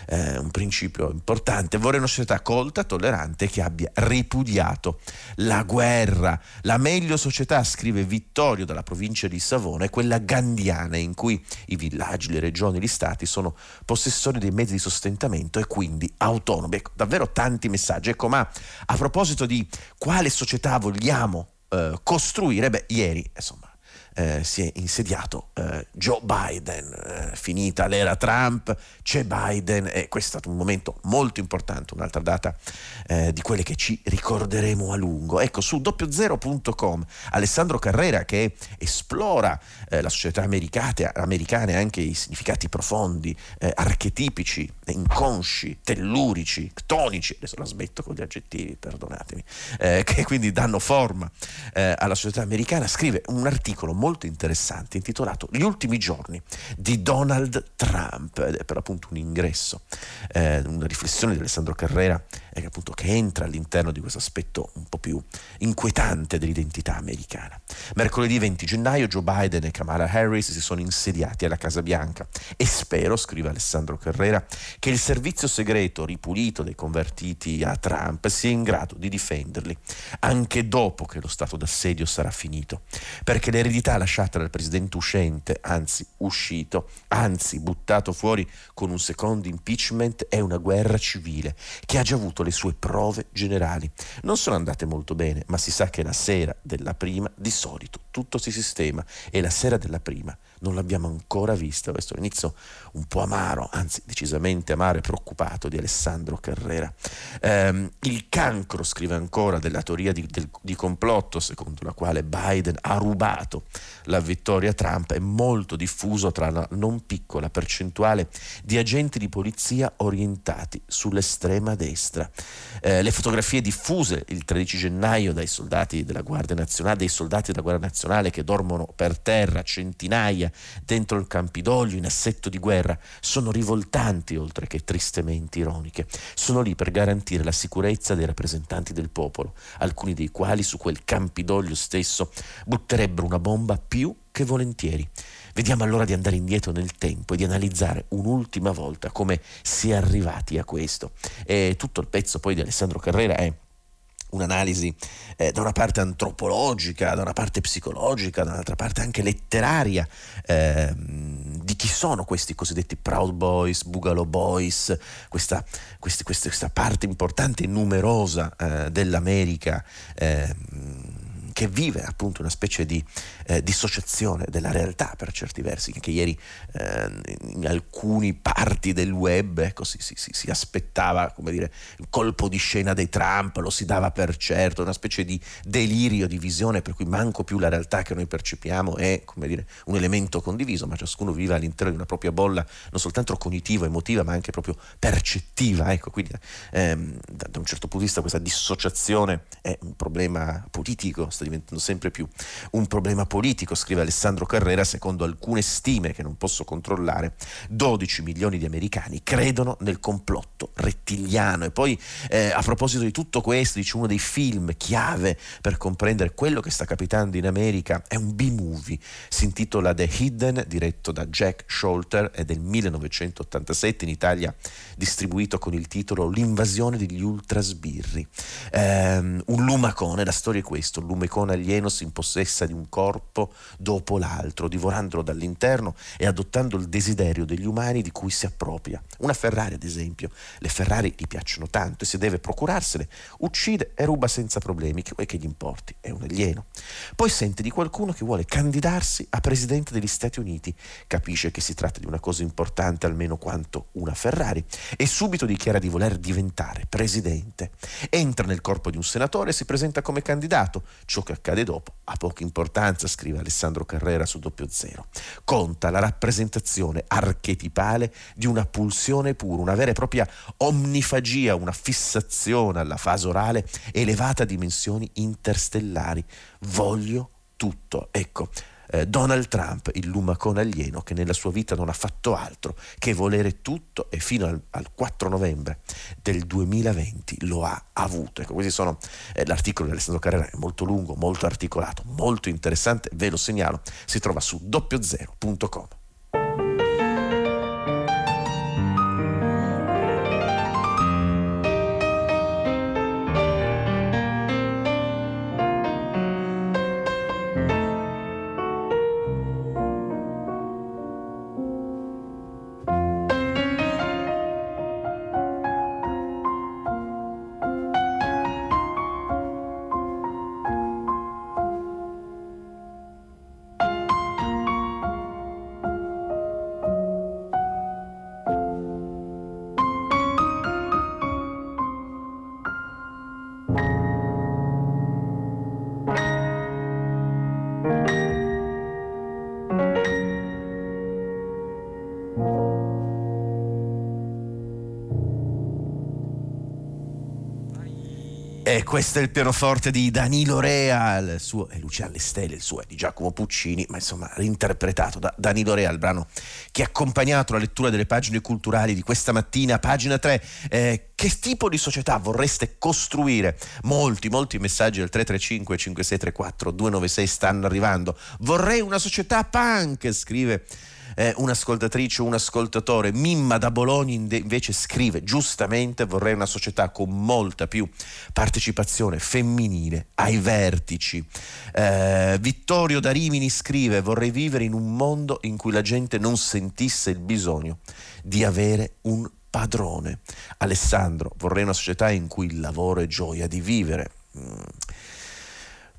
eh, 0.06 0.38
un 0.38 0.50
principio 0.50 1.10
importante. 1.10 1.78
Vorrei 1.78 1.98
una 1.98 2.08
società 2.08 2.40
colta, 2.40 2.84
tollerante, 2.84 3.48
che 3.48 3.62
abbia 3.62 3.90
ripudiato 3.94 5.00
la 5.36 5.62
guerra 5.62 5.77
guerra. 5.78 6.40
La 6.62 6.76
meglio 6.76 7.16
società, 7.16 7.62
scrive 7.62 8.02
Vittorio 8.02 8.64
dalla 8.64 8.82
provincia 8.82 9.28
di 9.28 9.38
Savona, 9.38 9.84
è 9.84 9.90
quella 9.90 10.18
gandiana 10.18 10.96
in 10.96 11.14
cui 11.14 11.40
i 11.66 11.76
villaggi, 11.76 12.32
le 12.32 12.40
regioni, 12.40 12.80
gli 12.80 12.88
stati 12.88 13.26
sono 13.26 13.54
possessori 13.84 14.40
dei 14.40 14.50
mezzi 14.50 14.72
di 14.72 14.80
sostentamento 14.80 15.60
e 15.60 15.68
quindi 15.68 16.12
autonomi. 16.16 16.74
Ecco, 16.74 16.90
davvero 16.96 17.30
tanti 17.30 17.68
messaggi. 17.68 18.10
Ecco, 18.10 18.28
ma 18.28 18.40
a 18.86 18.96
proposito 18.96 19.46
di 19.46 19.64
quale 19.98 20.30
società 20.30 20.78
vogliamo 20.78 21.50
eh, 21.68 21.96
costruire, 22.02 22.70
beh, 22.70 22.86
ieri, 22.88 23.24
insomma, 23.32 23.67
eh, 24.18 24.42
si 24.42 24.62
è 24.62 24.72
insediato 24.74 25.50
eh, 25.54 25.86
Joe 25.92 26.20
Biden, 26.22 26.92
eh, 26.92 27.36
finita 27.36 27.86
l'era 27.86 28.16
Trump, 28.16 28.76
c'è 29.02 29.22
Biden 29.22 29.88
e 29.92 30.08
questo 30.08 30.28
è 30.28 30.40
stato 30.40 30.50
un 30.50 30.56
momento 30.56 30.98
molto 31.04 31.38
importante, 31.38 31.94
un'altra 31.94 32.20
data 32.20 32.56
eh, 33.06 33.32
di 33.32 33.40
quelle 33.42 33.62
che 33.62 33.76
ci 33.76 34.00
ricorderemo 34.02 34.92
a 34.92 34.96
lungo. 34.96 35.38
Ecco, 35.38 35.60
su 35.60 35.80
doppiozero.com 35.80 37.06
Alessandro 37.30 37.78
Carrera 37.78 38.24
che 38.24 38.56
esplora 38.78 39.58
eh, 39.88 40.02
la 40.02 40.08
società 40.08 40.42
americana 40.42 41.72
e 41.72 41.76
anche 41.76 42.00
i 42.00 42.14
significati 42.14 42.68
profondi, 42.68 43.36
eh, 43.60 43.72
archetipici, 43.72 44.68
inconsci, 44.86 45.78
tellurici, 45.84 46.72
tonici, 46.86 47.34
adesso 47.36 47.54
la 47.56 47.66
smetto 47.66 48.02
con 48.02 48.14
gli 48.16 48.22
aggettivi, 48.22 48.76
perdonatemi, 48.76 49.44
che 50.02 50.24
quindi 50.24 50.50
danno 50.50 50.78
forma 50.78 51.30
alla 51.72 52.14
società 52.14 52.42
americana, 52.42 52.88
scrive 52.88 53.22
un 53.26 53.46
articolo 53.46 53.92
molto 53.92 54.07
molto 54.08 54.26
interessante 54.26 54.96
intitolato 54.96 55.48
Gli 55.52 55.62
ultimi 55.62 55.98
giorni 55.98 56.40
di 56.76 57.02
Donald 57.02 57.72
Trump. 57.76 58.38
Ed 58.38 58.56
è 58.56 58.64
per 58.64 58.78
appunto 58.78 59.08
un 59.10 59.18
ingresso, 59.18 59.82
eh, 60.32 60.62
una 60.66 60.86
riflessione 60.86 61.34
di 61.34 61.40
Alessandro 61.40 61.74
Carrera 61.74 62.22
eh, 62.62 62.66
appunto, 62.66 62.92
che 62.92 63.06
entra 63.06 63.44
all'interno 63.44 63.90
di 63.90 64.00
questo 64.00 64.18
aspetto 64.18 64.70
un 64.74 64.84
po' 64.84 64.98
più 64.98 65.22
inquietante 65.58 66.38
dell'identità 66.38 66.96
americana. 66.96 67.60
Mercoledì 67.94 68.38
20 68.38 68.66
gennaio 68.66 69.06
Joe 69.06 69.22
Biden 69.22 69.64
e 69.64 69.70
Kamala 69.70 70.08
Harris 70.10 70.52
si 70.52 70.60
sono 70.60 70.80
insediati 70.80 71.44
alla 71.44 71.56
Casa 71.56 71.82
Bianca 71.82 72.26
e 72.56 72.66
spero, 72.66 73.16
scrive 73.16 73.48
Alessandro 73.48 73.96
Carrera, 73.96 74.44
che 74.78 74.90
il 74.90 74.98
servizio 74.98 75.48
segreto 75.48 76.04
ripulito 76.04 76.62
dei 76.62 76.74
convertiti 76.74 77.62
a 77.62 77.76
Trump 77.76 78.26
sia 78.28 78.50
in 78.50 78.62
grado 78.62 78.94
di 78.96 79.08
difenderli 79.08 79.76
anche 80.20 80.68
dopo 80.68 81.04
che 81.04 81.20
lo 81.20 81.28
stato 81.28 81.56
d'assedio 81.56 82.04
sarà 82.06 82.30
finito, 82.30 82.82
perché 83.24 83.50
l'eredità 83.50 83.96
lasciata 83.96 84.38
dal 84.38 84.50
presidente 84.50 84.96
uscente, 84.96 85.58
anzi 85.60 86.06
uscito, 86.18 86.88
anzi 87.08 87.60
buttato 87.60 88.12
fuori 88.12 88.48
con 88.74 88.90
un 88.90 88.98
secondo 88.98 89.48
impeachment, 89.48 90.26
è 90.28 90.40
una 90.40 90.56
guerra 90.56 90.98
civile 90.98 91.54
che 91.84 91.98
ha 91.98 92.02
già 92.02 92.14
avuto 92.14 92.42
le 92.48 92.50
sue 92.50 92.74
prove 92.74 93.26
generali. 93.30 93.90
Non 94.22 94.36
sono 94.36 94.56
andate 94.56 94.86
molto 94.86 95.14
bene, 95.14 95.44
ma 95.46 95.58
si 95.58 95.70
sa 95.70 95.90
che 95.90 96.02
la 96.02 96.12
sera 96.12 96.54
della 96.62 96.94
prima 96.94 97.30
di 97.34 97.50
solito 97.50 98.00
tutto 98.10 98.38
si 98.38 98.50
sistema 98.50 99.04
e 99.30 99.40
la 99.40 99.50
sera 99.50 99.76
della 99.76 100.00
prima 100.00 100.36
non 100.60 100.74
l'abbiamo 100.74 101.06
ancora 101.06 101.54
vista. 101.54 101.92
Questo 101.92 102.14
è 102.14 102.18
un 102.18 102.24
inizio 102.24 102.54
un 102.98 103.06
po' 103.06 103.22
amaro, 103.22 103.68
anzi 103.72 104.02
decisamente 104.04 104.72
amaro 104.72 104.98
e 104.98 105.00
preoccupato 105.00 105.68
di 105.68 105.78
Alessandro 105.78 106.36
Carrera. 106.36 106.92
Eh, 107.40 107.90
il 108.00 108.26
cancro, 108.28 108.82
scrive 108.82 109.14
ancora, 109.14 109.58
della 109.58 109.82
teoria 109.82 110.12
di, 110.12 110.26
del, 110.28 110.48
di 110.60 110.74
complotto 110.74 111.40
secondo 111.40 111.80
la 111.82 111.92
quale 111.92 112.24
Biden 112.24 112.76
ha 112.80 112.96
rubato 112.96 113.64
la 114.04 114.20
vittoria 114.20 114.70
a 114.70 114.72
Trump 114.72 115.12
è 115.12 115.18
molto 115.18 115.76
diffuso 115.76 116.32
tra 116.32 116.50
la 116.50 116.66
non 116.72 117.04
piccola 117.06 117.50
percentuale 117.50 118.28
di 118.64 118.78
agenti 118.78 119.18
di 119.18 119.28
polizia 119.28 119.92
orientati 119.98 120.80
sull'estrema 120.86 121.74
destra. 121.74 122.28
Eh, 122.80 123.02
le 123.02 123.10
fotografie 123.10 123.60
diffuse 123.60 124.24
il 124.28 124.44
13 124.44 124.78
gennaio 124.78 125.32
dai 125.32 125.46
soldati 125.46 126.04
della 126.04 126.22
Guardia 126.22 126.56
Nazionale, 126.56 126.96
dei 126.96 127.08
soldati 127.08 127.50
della 127.50 127.62
Guardia 127.62 127.86
Nazionale 127.86 128.30
che 128.30 128.44
dormono 128.44 128.86
per 128.86 129.18
terra, 129.18 129.62
centinaia 129.62 130.50
dentro 130.84 131.18
il 131.18 131.26
Campidoglio 131.26 131.96
in 131.96 132.06
assetto 132.06 132.48
di 132.48 132.58
guerra, 132.58 132.87
sono 133.20 133.50
rivoltanti 133.50 134.36
oltre 134.36 134.66
che 134.68 134.84
tristemente 134.84 135.58
ironiche. 135.58 136.06
Sono 136.34 136.60
lì 136.60 136.76
per 136.76 136.90
garantire 136.92 137.42
la 137.42 137.52
sicurezza 137.52 138.14
dei 138.14 138.26
rappresentanti 138.26 138.92
del 138.92 139.10
popolo, 139.10 139.54
alcuni 139.78 140.14
dei 140.14 140.30
quali 140.30 140.62
su 140.62 140.78
quel 140.78 141.04
Campidoglio 141.04 141.74
stesso 141.74 142.30
butterebbero 142.64 143.26
una 143.26 143.40
bomba 143.40 143.76
più 143.76 144.14
che 144.30 144.44
volentieri. 144.44 145.08
Vediamo 145.54 145.82
allora 145.82 146.04
di 146.04 146.12
andare 146.12 146.36
indietro 146.36 146.70
nel 146.70 146.92
tempo 146.92 147.34
e 147.34 147.36
di 147.36 147.42
analizzare 147.42 148.04
un'ultima 148.10 148.70
volta 148.70 149.10
come 149.10 149.40
si 149.62 149.90
è 149.90 149.96
arrivati 149.96 150.56
a 150.56 150.64
questo. 150.64 151.10
E 151.44 151.74
tutto 151.76 152.00
il 152.00 152.06
pezzo 152.06 152.38
poi 152.38 152.54
di 152.54 152.60
Alessandro 152.60 153.00
Carrera 153.00 153.34
è 153.34 153.52
un'analisi 154.30 154.94
eh, 155.36 155.52
da 155.52 155.60
una 155.60 155.72
parte 155.72 156.00
antropologica, 156.00 157.14
da 157.14 157.22
una 157.22 157.32
parte 157.32 157.60
psicologica, 157.60 158.44
dall'altra 158.44 158.76
parte 158.76 159.00
anche 159.00 159.22
letteraria 159.22 160.06
eh, 160.44 160.92
di 160.94 161.37
chi 161.78 161.86
sono 161.86 162.24
questi 162.24 162.56
cosiddetti 162.56 162.96
Proud 162.96 163.32
Boys, 163.34 163.84
Bugalo 163.84 164.26
Boys, 164.26 164.98
questa, 165.28 165.64
questi, 166.00 166.24
questa 166.24 166.68
parte 166.70 167.06
importante 167.06 167.62
e 167.62 167.66
numerosa 167.68 168.52
eh, 168.56 168.90
dell'America 168.90 169.84
ehm, 170.16 171.07
che 171.58 171.66
vive 171.66 172.04
appunto 172.04 172.40
una 172.40 172.50
specie 172.50 172.86
di 172.86 173.04
eh, 173.46 173.64
dissociazione 173.64 174.44
della 174.48 174.70
realtà 174.70 175.14
per 175.16 175.32
certi 175.32 175.60
versi, 175.60 175.90
che 175.90 176.12
ieri 176.12 176.38
eh, 176.74 177.10
in 177.48 177.66
alcuni 177.66 178.32
parti 178.32 178.92
del 178.92 179.10
web 179.10 179.58
ecco, 179.58 179.82
si, 179.82 179.98
si, 180.00 180.14
si, 180.14 180.50
aspettava 180.50 181.32
come 181.32 181.50
dire, 181.50 181.72
il 181.96 182.06
colpo 182.10 182.48
di 182.48 182.58
scena 182.58 182.92
dei 182.92 183.08
Trump, 183.08 183.56
lo 183.56 183.70
si 183.70 183.84
dava 183.84 184.12
per 184.12 184.36
certo, 184.36 184.82
una 184.82 184.92
specie 184.92 185.24
di 185.24 185.40
delirio, 185.64 186.28
di 186.28 186.38
visione 186.38 186.80
per 186.80 186.94
cui 186.94 187.06
manco 187.06 187.42
più 187.42 187.58
la 187.58 187.68
realtà 187.68 188.02
che 188.02 188.14
noi 188.14 188.28
percepiamo 188.28 188.94
è 188.94 189.22
come 189.24 189.48
dire, 189.48 189.66
un 189.86 189.96
elemento 189.96 190.40
condiviso, 190.40 190.86
ma 190.86 190.94
ciascuno 190.94 191.32
vive 191.32 191.54
all'interno 191.54 191.90
di 191.90 191.96
una 191.96 192.06
propria 192.06 192.30
bolla 192.30 192.64
non 192.92 193.00
soltanto 193.00 193.36
cognitiva, 193.36 193.84
emotiva, 193.84 194.22
ma 194.22 194.30
anche 194.30 194.52
proprio 194.52 194.76
percettiva. 194.96 195.90
Ecco, 195.90 196.10
quindi 196.10 196.30
ehm, 196.70 197.18
da, 197.28 197.48
da 197.50 197.58
un 197.58 197.64
certo 197.64 197.88
punto 197.88 197.98
di 197.98 198.04
vista 198.04 198.20
questa 198.20 198.38
dissociazione 198.38 199.46
è 199.60 199.76
un 199.80 199.96
problema 199.96 200.64
politico, 200.70 201.30
sta 201.30 201.46
diventando 201.48 201.82
sempre 201.82 202.10
più 202.10 202.26
un 202.72 202.86
problema 202.86 203.26
politico, 203.26 203.74
scrive 203.74 204.02
Alessandro 204.02 204.46
Carrera, 204.46 204.84
secondo 204.84 205.24
alcune 205.24 205.62
stime 205.62 206.12
che 206.12 206.22
non 206.22 206.36
posso 206.36 206.64
controllare, 206.64 207.34
12 207.68 208.22
milioni 208.22 208.58
di 208.58 208.64
americani 208.64 209.22
credono 209.22 209.76
nel 209.80 210.00
complotto 210.00 210.70
rettiliano. 210.74 211.64
E 211.64 211.70
poi 211.70 211.98
eh, 212.28 212.50
a 212.50 212.62
proposito 212.62 213.02
di 213.02 213.10
tutto 213.10 213.40
questo, 213.40 213.78
dice 213.78 213.96
uno 213.96 214.06
dei 214.06 214.18
film 214.18 214.76
chiave 214.76 215.38
per 215.60 215.76
comprendere 215.76 216.34
quello 216.34 216.60
che 216.60 216.70
sta 216.70 216.84
capitando 216.84 217.36
in 217.36 217.46
America 217.46 218.02
è 218.06 218.16
un 218.16 218.34
B-movie, 218.34 218.98
si 219.28 219.44
intitola 219.44 219.94
The 219.94 220.08
Hidden, 220.10 220.64
diretto 220.66 221.12
da 221.12 221.26
Jack 221.26 221.64
Scholter, 221.66 222.30
è 222.30 222.44
del 222.44 222.60
1987 222.60 224.04
in 224.04 224.10
Italia 224.10 224.54
distribuito 224.96 225.58
con 225.58 225.74
il 225.74 225.86
titolo 225.86 226.28
L'invasione 226.28 226.96
degli 226.96 227.22
ultrasbirri. 227.22 228.26
Eh, 228.70 229.18
un 229.18 229.64
lumacone, 229.64 230.24
la 230.24 230.32
storia 230.32 230.60
è 230.60 230.64
questo, 230.64 231.00
un 231.00 231.06
lumacone 231.06 231.37
icona 231.38 231.52
alieno 231.52 231.88
si 231.88 232.02
impossessa 232.02 232.66
di 232.66 232.72
un 232.72 232.88
corpo 232.88 233.52
dopo 233.78 234.18
l'altro, 234.18 234.68
divorandolo 234.68 235.22
dall'interno 235.22 235.94
e 236.16 236.26
adottando 236.26 236.76
il 236.76 236.88
desiderio 236.88 237.44
degli 237.44 237.64
umani 237.64 238.02
di 238.02 238.10
cui 238.10 238.30
si 238.30 238.46
appropria. 238.46 239.00
Una 239.18 239.32
Ferrari, 239.32 239.74
ad 239.74 239.84
esempio. 239.84 240.30
Le 240.58 240.68
Ferrari 240.68 241.14
gli 241.16 241.26
piacciono 241.26 241.68
tanto 241.68 242.04
e 242.04 242.06
se 242.06 242.18
deve 242.18 242.38
procurarsele, 242.38 243.08
uccide 243.38 243.92
e 243.94 244.04
ruba 244.04 244.26
senza 244.26 244.58
problemi, 244.58 245.02
che 245.02 245.12
vuoi 245.14 245.26
che 245.26 245.36
gli 245.36 245.44
importi, 245.44 245.94
è 246.00 246.10
un 246.10 246.22
alieno. 246.22 246.66
Poi 247.14 247.28
sente 247.28 247.62
di 247.62 247.70
qualcuno 247.70 248.12
che 248.12 248.24
vuole 248.24 248.44
candidarsi 248.44 249.26
a 249.30 249.40
presidente 249.40 249.92
degli 249.92 250.06
Stati 250.06 250.40
Uniti, 250.40 250.74
capisce 251.06 251.50
che 251.50 251.60
si 251.60 251.74
tratta 251.74 252.00
di 252.00 252.06
una 252.06 252.20
cosa 252.20 252.42
importante 252.42 253.06
almeno 253.06 253.36
quanto 253.36 253.88
una 253.92 254.14
Ferrari 254.14 254.64
e 254.96 255.06
subito 255.06 255.46
dichiara 255.46 255.78
di 255.78 255.88
voler 255.88 256.18
diventare 256.18 256.86
presidente. 256.88 257.70
Entra 258.10 258.46
nel 258.46 258.60
corpo 258.60 258.90
di 258.90 258.96
un 258.96 259.04
senatore 259.04 259.50
e 259.50 259.52
si 259.52 259.64
presenta 259.64 260.02
come 260.02 260.22
candidato, 260.22 260.82
ciò 261.04 261.22
che 261.28 261.32
accade 261.34 261.62
dopo 261.62 261.92
ha 262.04 262.16
poca 262.16 262.42
importanza, 262.42 263.06
scrive 263.06 263.38
Alessandro 263.38 263.84
Carrera 263.84 264.24
su 264.24 264.38
doppio 264.38 264.66
zero. 264.70 265.06
Conta 265.44 265.90
la 265.90 265.98
rappresentazione 265.98 267.04
archetipale 267.06 268.12
di 268.34 268.46
una 268.46 268.64
pulsione 268.64 269.34
pura, 269.34 269.60
una 269.60 269.74
vera 269.74 269.90
e 269.90 269.94
propria 269.94 270.26
omnifagia, 270.58 271.54
una 271.54 271.72
fissazione 271.72 272.80
alla 272.80 272.96
fase 272.96 273.28
orale 273.28 273.66
elevata 273.92 274.44
a 274.44 274.46
dimensioni 274.46 275.08
interstellari. 275.14 276.24
Voglio 276.60 277.30
tutto. 277.56 278.08
Ecco, 278.10 278.48
eh, 278.90 279.06
Donald 279.06 279.48
Trump, 279.48 279.90
il 279.94 280.06
lumacone 280.06 280.60
alieno 280.60 281.02
che 281.02 281.14
nella 281.14 281.32
sua 281.32 281.50
vita 281.50 281.74
non 281.74 281.88
ha 281.88 281.92
fatto 281.92 282.34
altro 282.34 282.76
che 282.98 283.14
volere 283.14 283.62
tutto 283.62 284.10
e 284.10 284.18
fino 284.18 284.46
al, 284.46 284.60
al 284.70 284.92
4 284.94 285.28
novembre 285.28 285.80
del 286.22 286.44
2020 286.44 287.46
lo 287.46 287.64
ha 287.64 287.86
avuto. 287.92 288.42
Ecco, 288.42 288.54
questi 288.54 288.72
sono 288.72 288.98
eh, 289.34 289.44
l'articolo 289.46 289.86
di 289.88 289.94
Alessandro 289.94 290.20
Carrera, 290.20 290.46
è 290.46 290.56
molto 290.56 290.84
lungo, 290.84 291.14
molto 291.14 291.46
articolato, 291.46 292.02
molto 292.06 292.48
interessante, 292.48 293.10
ve 293.14 293.30
lo 293.30 293.36
segnalo, 293.36 293.80
si 294.06 294.18
trova 294.18 294.40
su 294.40 294.58
doppiozero.com. 294.62 295.97
E 348.68 348.82
questo 348.82 349.18
è 349.18 349.22
il 349.22 349.30
pianoforte 349.30 349.90
di 349.90 350.10
Danilo 350.10 350.60
Rea, 350.60 351.16
il 351.16 351.40
suo 351.40 351.70
è 351.70 351.78
Lucia 351.78 352.04
alle 352.04 352.18
stelle, 352.18 352.56
il 352.56 352.60
suo 352.60 352.82
è 352.82 352.84
di 352.86 352.96
Giacomo 352.96 353.32
Puccini, 353.32 353.86
ma 353.88 353.96
insomma 353.96 354.30
reinterpretato 354.34 355.18
da 355.18 355.32
Danilo 355.38 355.72
Rea, 355.72 355.90
il 355.90 355.96
brano 355.96 356.26
che 356.70 356.82
ha 356.82 356.84
accompagnato 356.84 357.54
la 357.54 357.60
lettura 357.60 357.88
delle 357.88 358.04
pagine 358.04 358.42
culturali 358.42 358.92
di 358.92 359.00
questa 359.00 359.32
mattina, 359.32 359.78
pagina 359.78 360.18
3. 360.18 360.44
Eh, 360.68 361.06
che 361.14 361.38
tipo 361.40 361.70
di 361.70 361.78
società 361.78 362.18
vorreste 362.18 362.76
costruire? 362.76 363.58
Molti, 363.84 364.28
molti 364.28 364.58
messaggi 364.58 365.00
al 365.00 365.08
335 365.08 365.78
5634 365.78 366.70
296 366.70 367.26
stanno 367.26 367.64
arrivando. 367.64 368.18
Vorrei 368.40 368.82
una 368.82 368.98
società 368.98 369.44
punk, 369.44 370.12
scrive 370.12 370.66
eh, 371.18 371.34
un'ascoltatrice 371.36 372.22
un 372.22 372.34
ascoltatore. 372.34 373.12
Mimma 373.12 373.58
da 373.58 373.72
Bologna 373.72 374.12
invece 374.14 374.72
scrive 374.72 375.24
giustamente 375.24 376.04
vorrei 376.04 376.34
una 376.34 376.46
società 376.46 376.90
con 376.90 377.10
molta 377.10 377.66
più 377.66 377.88
partecipazione 378.32 379.18
femminile 379.18 380.10
ai 380.14 380.38
vertici. 380.38 381.24
Eh, 381.74 382.38
Vittorio 382.40 383.00
da 383.00 383.10
Rimini 383.10 383.50
scrive 383.50 384.00
vorrei 384.00 384.30
vivere 384.30 384.62
in 384.62 384.74
un 384.74 384.94
mondo 384.94 385.38
in 385.42 385.56
cui 385.56 385.72
la 385.72 385.82
gente 385.82 386.18
non 386.18 386.36
sentisse 386.36 387.10
il 387.10 387.18
bisogno 387.18 387.78
di 388.22 388.44
avere 388.44 388.98
un 389.02 389.28
padrone. 389.50 390.20
Alessandro, 390.58 391.32
vorrei 391.38 391.64
una 391.64 391.72
società 391.72 392.10
in 392.10 392.28
cui 392.28 392.46
il 392.46 392.60
lavoro 392.60 393.00
è 393.00 393.06
gioia 393.08 393.48
di 393.48 393.60
vivere. 393.60 394.12
Mm. 394.38 394.62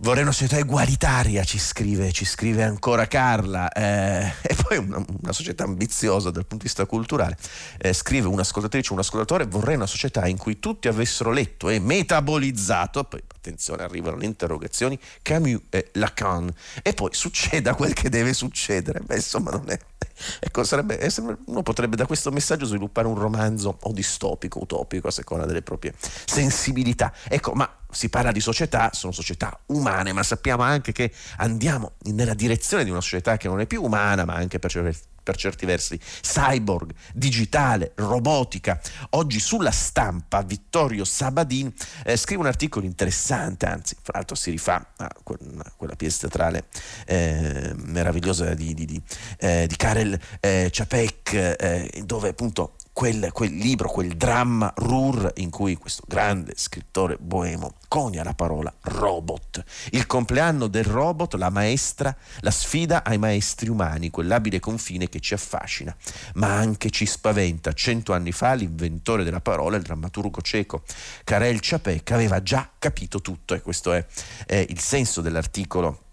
Vorrei 0.02 0.24
una 0.24 0.32
società 0.32 0.58
egualitaria, 0.58 1.44
ci 1.44 1.60
scrive, 1.60 2.14
ci 2.14 2.24
scrive 2.24 2.64
ancora 2.64 3.06
Carla, 3.06 3.70
eh, 3.70 4.32
e 4.42 4.56
poi 4.56 4.78
una, 4.78 5.04
una, 5.22 5.34
società 5.34 5.66
ambiziosa 5.66 6.32
dal 6.32 6.46
punto 6.46 6.64
di 6.64 6.70
vista 6.70 6.86
culturale. 6.86 7.36
Eh, 7.78 7.92
scrive 7.92 8.30
un'ascoltatrice, 8.30 8.94
un 8.94 9.00
ascoltatore, 9.00 9.46
vorrei 9.46 9.76
una 9.76 9.88
società 9.88 10.26
in 10.26 10.38
cui 10.38 10.58
tutti 10.58 10.88
avessero 10.88 11.32
letto 11.32 11.68
e 11.68 11.80
metabolizzato, 11.80 13.04
poi 13.04 13.22
attenzione 13.28 13.84
arrivano 13.84 14.16
le 14.16 14.26
interrogazioni, 14.26 14.98
Camus 15.22 15.64
e 15.70 15.90
Lacan, 15.96 16.50
e 16.82 16.94
poi 16.94 17.10
succeda 17.12 17.76
quel 17.76 17.92
che 17.92 18.08
deve 18.08 18.32
succedere. 18.34 19.02
Beh, 19.02 19.16
insomma, 19.16 19.52
non 19.52 19.70
è... 19.70 19.78
Ecco, 20.40 20.64
sarebbe, 20.64 21.00
uno 21.46 21.64
potrebbe 21.64 21.96
da 21.96 22.06
questo 22.06 22.32
messaggio 22.32 22.66
sviluppare 22.66 23.08
un 23.08 23.16
romanzo 23.16 23.78
o 23.82 23.92
distopico, 23.92 24.62
utopico, 24.62 25.08
a 25.08 25.12
seconda 25.12 25.46
delle 25.46 25.62
proprie 25.62 25.94
sensibilità. 26.26 27.14
Ecco, 27.28 27.54
ma 27.54 27.70
si 27.92 28.10
parla 28.10 28.32
di 28.32 28.40
società, 28.40 28.92
sono 28.94 29.12
società 29.12 29.58
umane, 29.68 30.14
ma 30.14 30.24
sappiamo 30.24 30.64
anche 30.64 30.92
che 30.92 31.12
andiamo 31.38 31.94
nella 32.04 32.34
direzione 32.34 32.84
di 32.84 32.90
una 32.90 33.02
società 33.02 33.38
che 33.38 33.48
non 33.48 33.60
è 33.60 33.66
più 33.66 33.84
umana, 33.84 34.26
ma 34.26 34.36
anche 34.36 34.60
per 34.60 34.70
certi 34.70 34.98
per 35.22 35.36
certi 35.36 35.66
versi 35.66 36.00
cyborg, 36.22 36.92
digitale, 37.14 37.92
robotica. 37.96 38.80
Oggi 39.12 39.40
sulla 39.40 39.72
stampa 39.72 40.42
Vittorio 40.42 41.06
Sabadin 41.06 41.72
eh, 42.04 42.18
scrive 42.18 42.42
un 42.42 42.48
articolo 42.48 42.86
interessante, 42.86 43.66
anzi, 43.66 43.96
fra 44.02 44.18
l'altro 44.18 44.36
si 44.36 44.52
rifà 44.52 44.94
a 44.98 45.10
quella 45.24 45.96
pièce 45.96 46.20
teatrale 46.20 46.66
eh, 47.06 47.74
meravigliosa 47.76 48.54
di, 48.54 48.74
di, 48.74 48.86
di, 48.86 49.02
eh, 49.40 49.66
di 49.68 49.76
Karel 49.76 50.20
eh, 50.40 50.70
Čapek, 50.72 51.34
eh, 51.34 52.04
dove 52.06 52.30
appunto 52.30 52.74
quel, 53.00 53.30
quel, 53.32 53.56
libro, 53.56 53.88
quel 53.88 54.18
dramma 54.18 54.74
Rur 54.76 55.32
in 55.38 55.50
cui 55.50 55.78
questo 55.78 56.04
grande 56.06 56.52
scrittore 56.58 57.16
boemo 57.18 57.76
conia 57.88 58.26
la 58.26 58.34
parola 58.34 58.74
robot. 58.82 59.64
Il 59.92 60.06
compleanno 60.06 60.68
del 60.68 60.84
robot, 60.84 61.36
la 61.36 61.50
maestra, 61.50 62.14
la 62.42 62.52
sfida 62.52 63.06
ai 63.06 63.18
maestri 63.18 63.70
umani, 63.70 64.10
quell'abile 64.10 64.60
confine 64.60 65.08
che 65.08 65.22
ci 65.22 65.34
affascina, 65.34 65.96
ma 66.34 66.58
anche 66.58 66.90
ci 66.90 67.06
spaventa. 67.06 67.72
Cento 67.72 68.12
anni 68.12 68.34
fa 68.34 68.52
l'inventore 68.52 69.24
della 69.24 69.40
parola, 69.40 69.78
il 69.78 69.84
drammaturgo 69.84 70.42
cieco 70.42 70.84
Karel 71.24 71.62
Čapek, 71.62 72.12
aveva 72.12 72.44
già 72.44 72.70
capito 72.78 73.22
tutto 73.22 73.54
e 73.54 73.62
questo 73.62 73.94
è, 73.94 74.06
è 74.46 74.66
il 74.68 74.80
senso 74.82 75.22
dell'articolo 75.22 76.08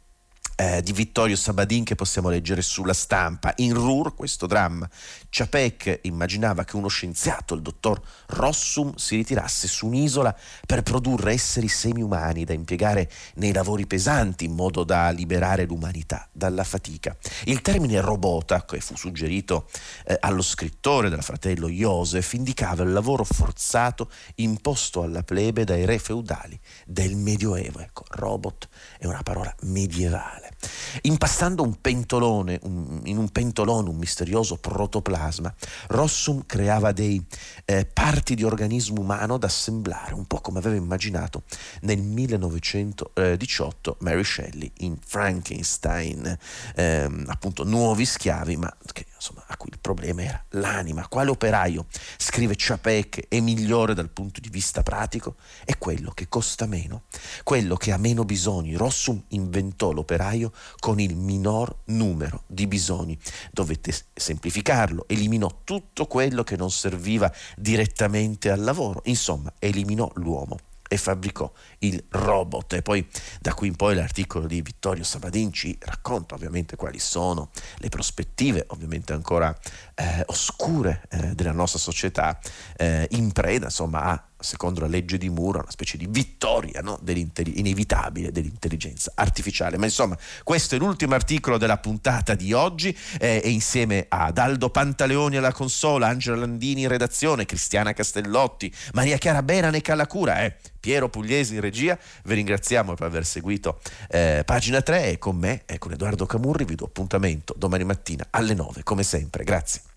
eh, 0.56 0.82
di 0.82 0.92
Vittorio 0.92 1.36
Sabadin 1.36 1.84
che 1.84 1.94
possiamo 1.94 2.30
leggere 2.30 2.62
sulla 2.62 2.94
stampa. 2.94 3.52
In 3.56 3.74
Rur, 3.74 4.14
questo 4.14 4.46
dramma, 4.46 4.88
Ciapec 5.28 6.00
immaginava 6.02 6.64
che 6.64 6.76
uno 6.76 6.88
scienziato, 6.88 7.54
il 7.54 7.60
dottor 7.60 8.00
Rossum, 8.28 8.94
si 8.94 9.16
ritirasse 9.16 9.68
su 9.68 9.86
un'isola 9.86 10.34
per 10.66 10.82
produrre 10.82 11.32
esseri 11.32 11.68
semi-umani 11.68 12.44
da 12.44 12.54
impiegare 12.54 13.10
nei 13.34 13.52
lavori 13.52 13.86
pesanti 13.86 14.46
in 14.46 14.54
modo 14.54 14.82
da 14.82 15.10
liberare 15.10 15.66
l'umanità 15.66 16.26
dalla 16.32 16.64
fatica. 16.64 17.14
Il 17.44 17.60
termine 17.60 18.00
robota, 18.00 18.64
che 18.64 18.80
fu 18.80 18.96
suggerito 18.96 19.68
eh, 20.06 20.16
allo 20.20 20.42
scrittore 20.42 21.10
del 21.10 21.22
fratello 21.22 21.68
Joseph, 21.68 22.32
indicava 22.32 22.82
il 22.82 22.92
lavoro 22.92 23.24
forzato 23.24 24.10
imposto 24.36 25.02
alla 25.02 25.22
plebe 25.22 25.64
dai 25.64 25.84
re 25.84 25.98
feudali 25.98 26.58
del 26.86 27.14
Medioevo. 27.14 27.80
Ecco, 27.80 28.04
robot 28.08 28.68
è 28.98 29.04
una 29.04 29.22
parola 29.22 29.54
medievale. 29.62 30.45
Impastando 31.02 31.62
un 31.62 31.80
pentolone, 31.80 32.58
un, 32.62 33.00
in 33.04 33.18
un 33.18 33.28
pentolone 33.30 33.88
un 33.88 33.96
misterioso 33.96 34.56
protoplasma, 34.56 35.54
Rossum 35.88 36.44
creava 36.46 36.92
dei 36.92 37.24
eh, 37.64 37.86
parti 37.86 38.34
di 38.34 38.44
organismo 38.44 39.00
umano 39.00 39.38
da 39.38 39.46
assemblare, 39.46 40.14
un 40.14 40.26
po' 40.26 40.40
come 40.40 40.58
aveva 40.58 40.76
immaginato 40.76 41.42
nel 41.82 42.00
1918 42.00 43.96
Mary 44.00 44.24
Shelley 44.24 44.70
in 44.78 44.96
Frankenstein, 45.04 46.38
ehm, 46.74 47.24
appunto 47.28 47.64
nuovi 47.64 48.04
schiavi, 48.04 48.56
ma 48.56 48.74
che 48.92 49.06
insomma, 49.26 49.44
a 49.48 49.56
cui 49.56 49.70
il 49.72 49.78
problema 49.80 50.22
era 50.22 50.44
l'anima. 50.50 51.08
Quale 51.08 51.30
operaio, 51.30 51.86
scrive 52.16 52.54
Ciapec, 52.54 53.26
è 53.28 53.40
migliore 53.40 53.94
dal 53.94 54.10
punto 54.10 54.40
di 54.40 54.48
vista 54.48 54.82
pratico? 54.82 55.36
È 55.64 55.76
quello 55.78 56.12
che 56.12 56.28
costa 56.28 56.66
meno, 56.66 57.02
quello 57.42 57.76
che 57.76 57.92
ha 57.92 57.96
meno 57.96 58.24
bisogni. 58.24 58.76
Rossum 58.76 59.20
inventò 59.28 59.90
l'operaio 59.90 60.52
con 60.78 61.00
il 61.00 61.16
minor 61.16 61.74
numero 61.86 62.44
di 62.46 62.66
bisogni. 62.66 63.18
Dovette 63.50 63.92
semplificarlo, 64.14 65.04
eliminò 65.08 65.62
tutto 65.64 66.06
quello 66.06 66.44
che 66.44 66.56
non 66.56 66.70
serviva 66.70 67.32
direttamente 67.56 68.50
al 68.50 68.60
lavoro, 68.60 69.02
insomma, 69.04 69.52
eliminò 69.58 70.10
l'uomo 70.14 70.58
e 70.96 70.98
fabbricò 70.98 71.50
il 71.80 72.02
robot. 72.08 72.72
E 72.72 72.82
poi 72.82 73.06
da 73.40 73.54
qui 73.54 73.68
in 73.68 73.76
poi 73.76 73.94
l'articolo 73.94 74.46
di 74.46 74.60
Vittorio 74.62 75.04
Sabadin 75.04 75.52
ci 75.52 75.76
racconta 75.78 76.34
ovviamente 76.34 76.76
quali 76.76 76.98
sono 76.98 77.50
le 77.76 77.88
prospettive 77.88 78.64
ovviamente 78.68 79.12
ancora 79.12 79.56
eh, 79.94 80.22
oscure 80.26 81.02
eh, 81.10 81.34
della 81.34 81.52
nostra 81.52 81.78
società 81.78 82.38
eh, 82.76 83.06
in 83.10 83.32
preda 83.32 83.66
insomma 83.66 84.04
a 84.04 84.24
secondo 84.46 84.80
la 84.80 84.86
legge 84.86 85.18
di 85.18 85.28
Moore, 85.28 85.58
una 85.58 85.70
specie 85.70 85.96
di 85.98 86.06
vittoria 86.08 86.80
no? 86.80 87.00
inevitabile 87.04 88.30
dell'intelligenza 88.32 89.12
artificiale. 89.14 89.76
Ma 89.76 89.84
insomma, 89.84 90.16
questo 90.44 90.76
è 90.76 90.78
l'ultimo 90.78 91.14
articolo 91.14 91.58
della 91.58 91.78
puntata 91.78 92.34
di 92.34 92.52
oggi 92.52 92.96
eh, 93.18 93.40
e 93.42 93.50
insieme 93.50 94.06
ad 94.08 94.38
Aldo 94.38 94.70
Pantaleoni 94.70 95.36
alla 95.36 95.52
consola, 95.52 96.06
Angela 96.06 96.36
Landini 96.36 96.82
in 96.82 96.88
redazione, 96.88 97.44
Cristiana 97.44 97.92
Castellotti, 97.92 98.72
Maria 98.92 99.18
Chiara 99.18 99.42
Benane 99.42 99.80
Calacura, 99.80 100.42
eh, 100.44 100.56
Piero 100.78 101.08
Pugliesi 101.08 101.54
in 101.54 101.60
regia, 101.60 101.98
vi 102.24 102.34
ringraziamo 102.34 102.94
per 102.94 103.06
aver 103.06 103.26
seguito 103.26 103.80
eh, 104.08 104.42
pagina 104.44 104.80
3 104.80 105.10
e 105.10 105.18
con 105.18 105.36
me 105.36 105.62
e 105.66 105.78
con 105.78 105.90
Edoardo 105.92 106.26
Camurri 106.26 106.64
vi 106.64 106.76
do 106.76 106.84
appuntamento 106.84 107.54
domani 107.56 107.82
mattina 107.82 108.24
alle 108.30 108.54
9 108.54 108.84
come 108.84 109.02
sempre. 109.02 109.42
Grazie. 109.42 109.95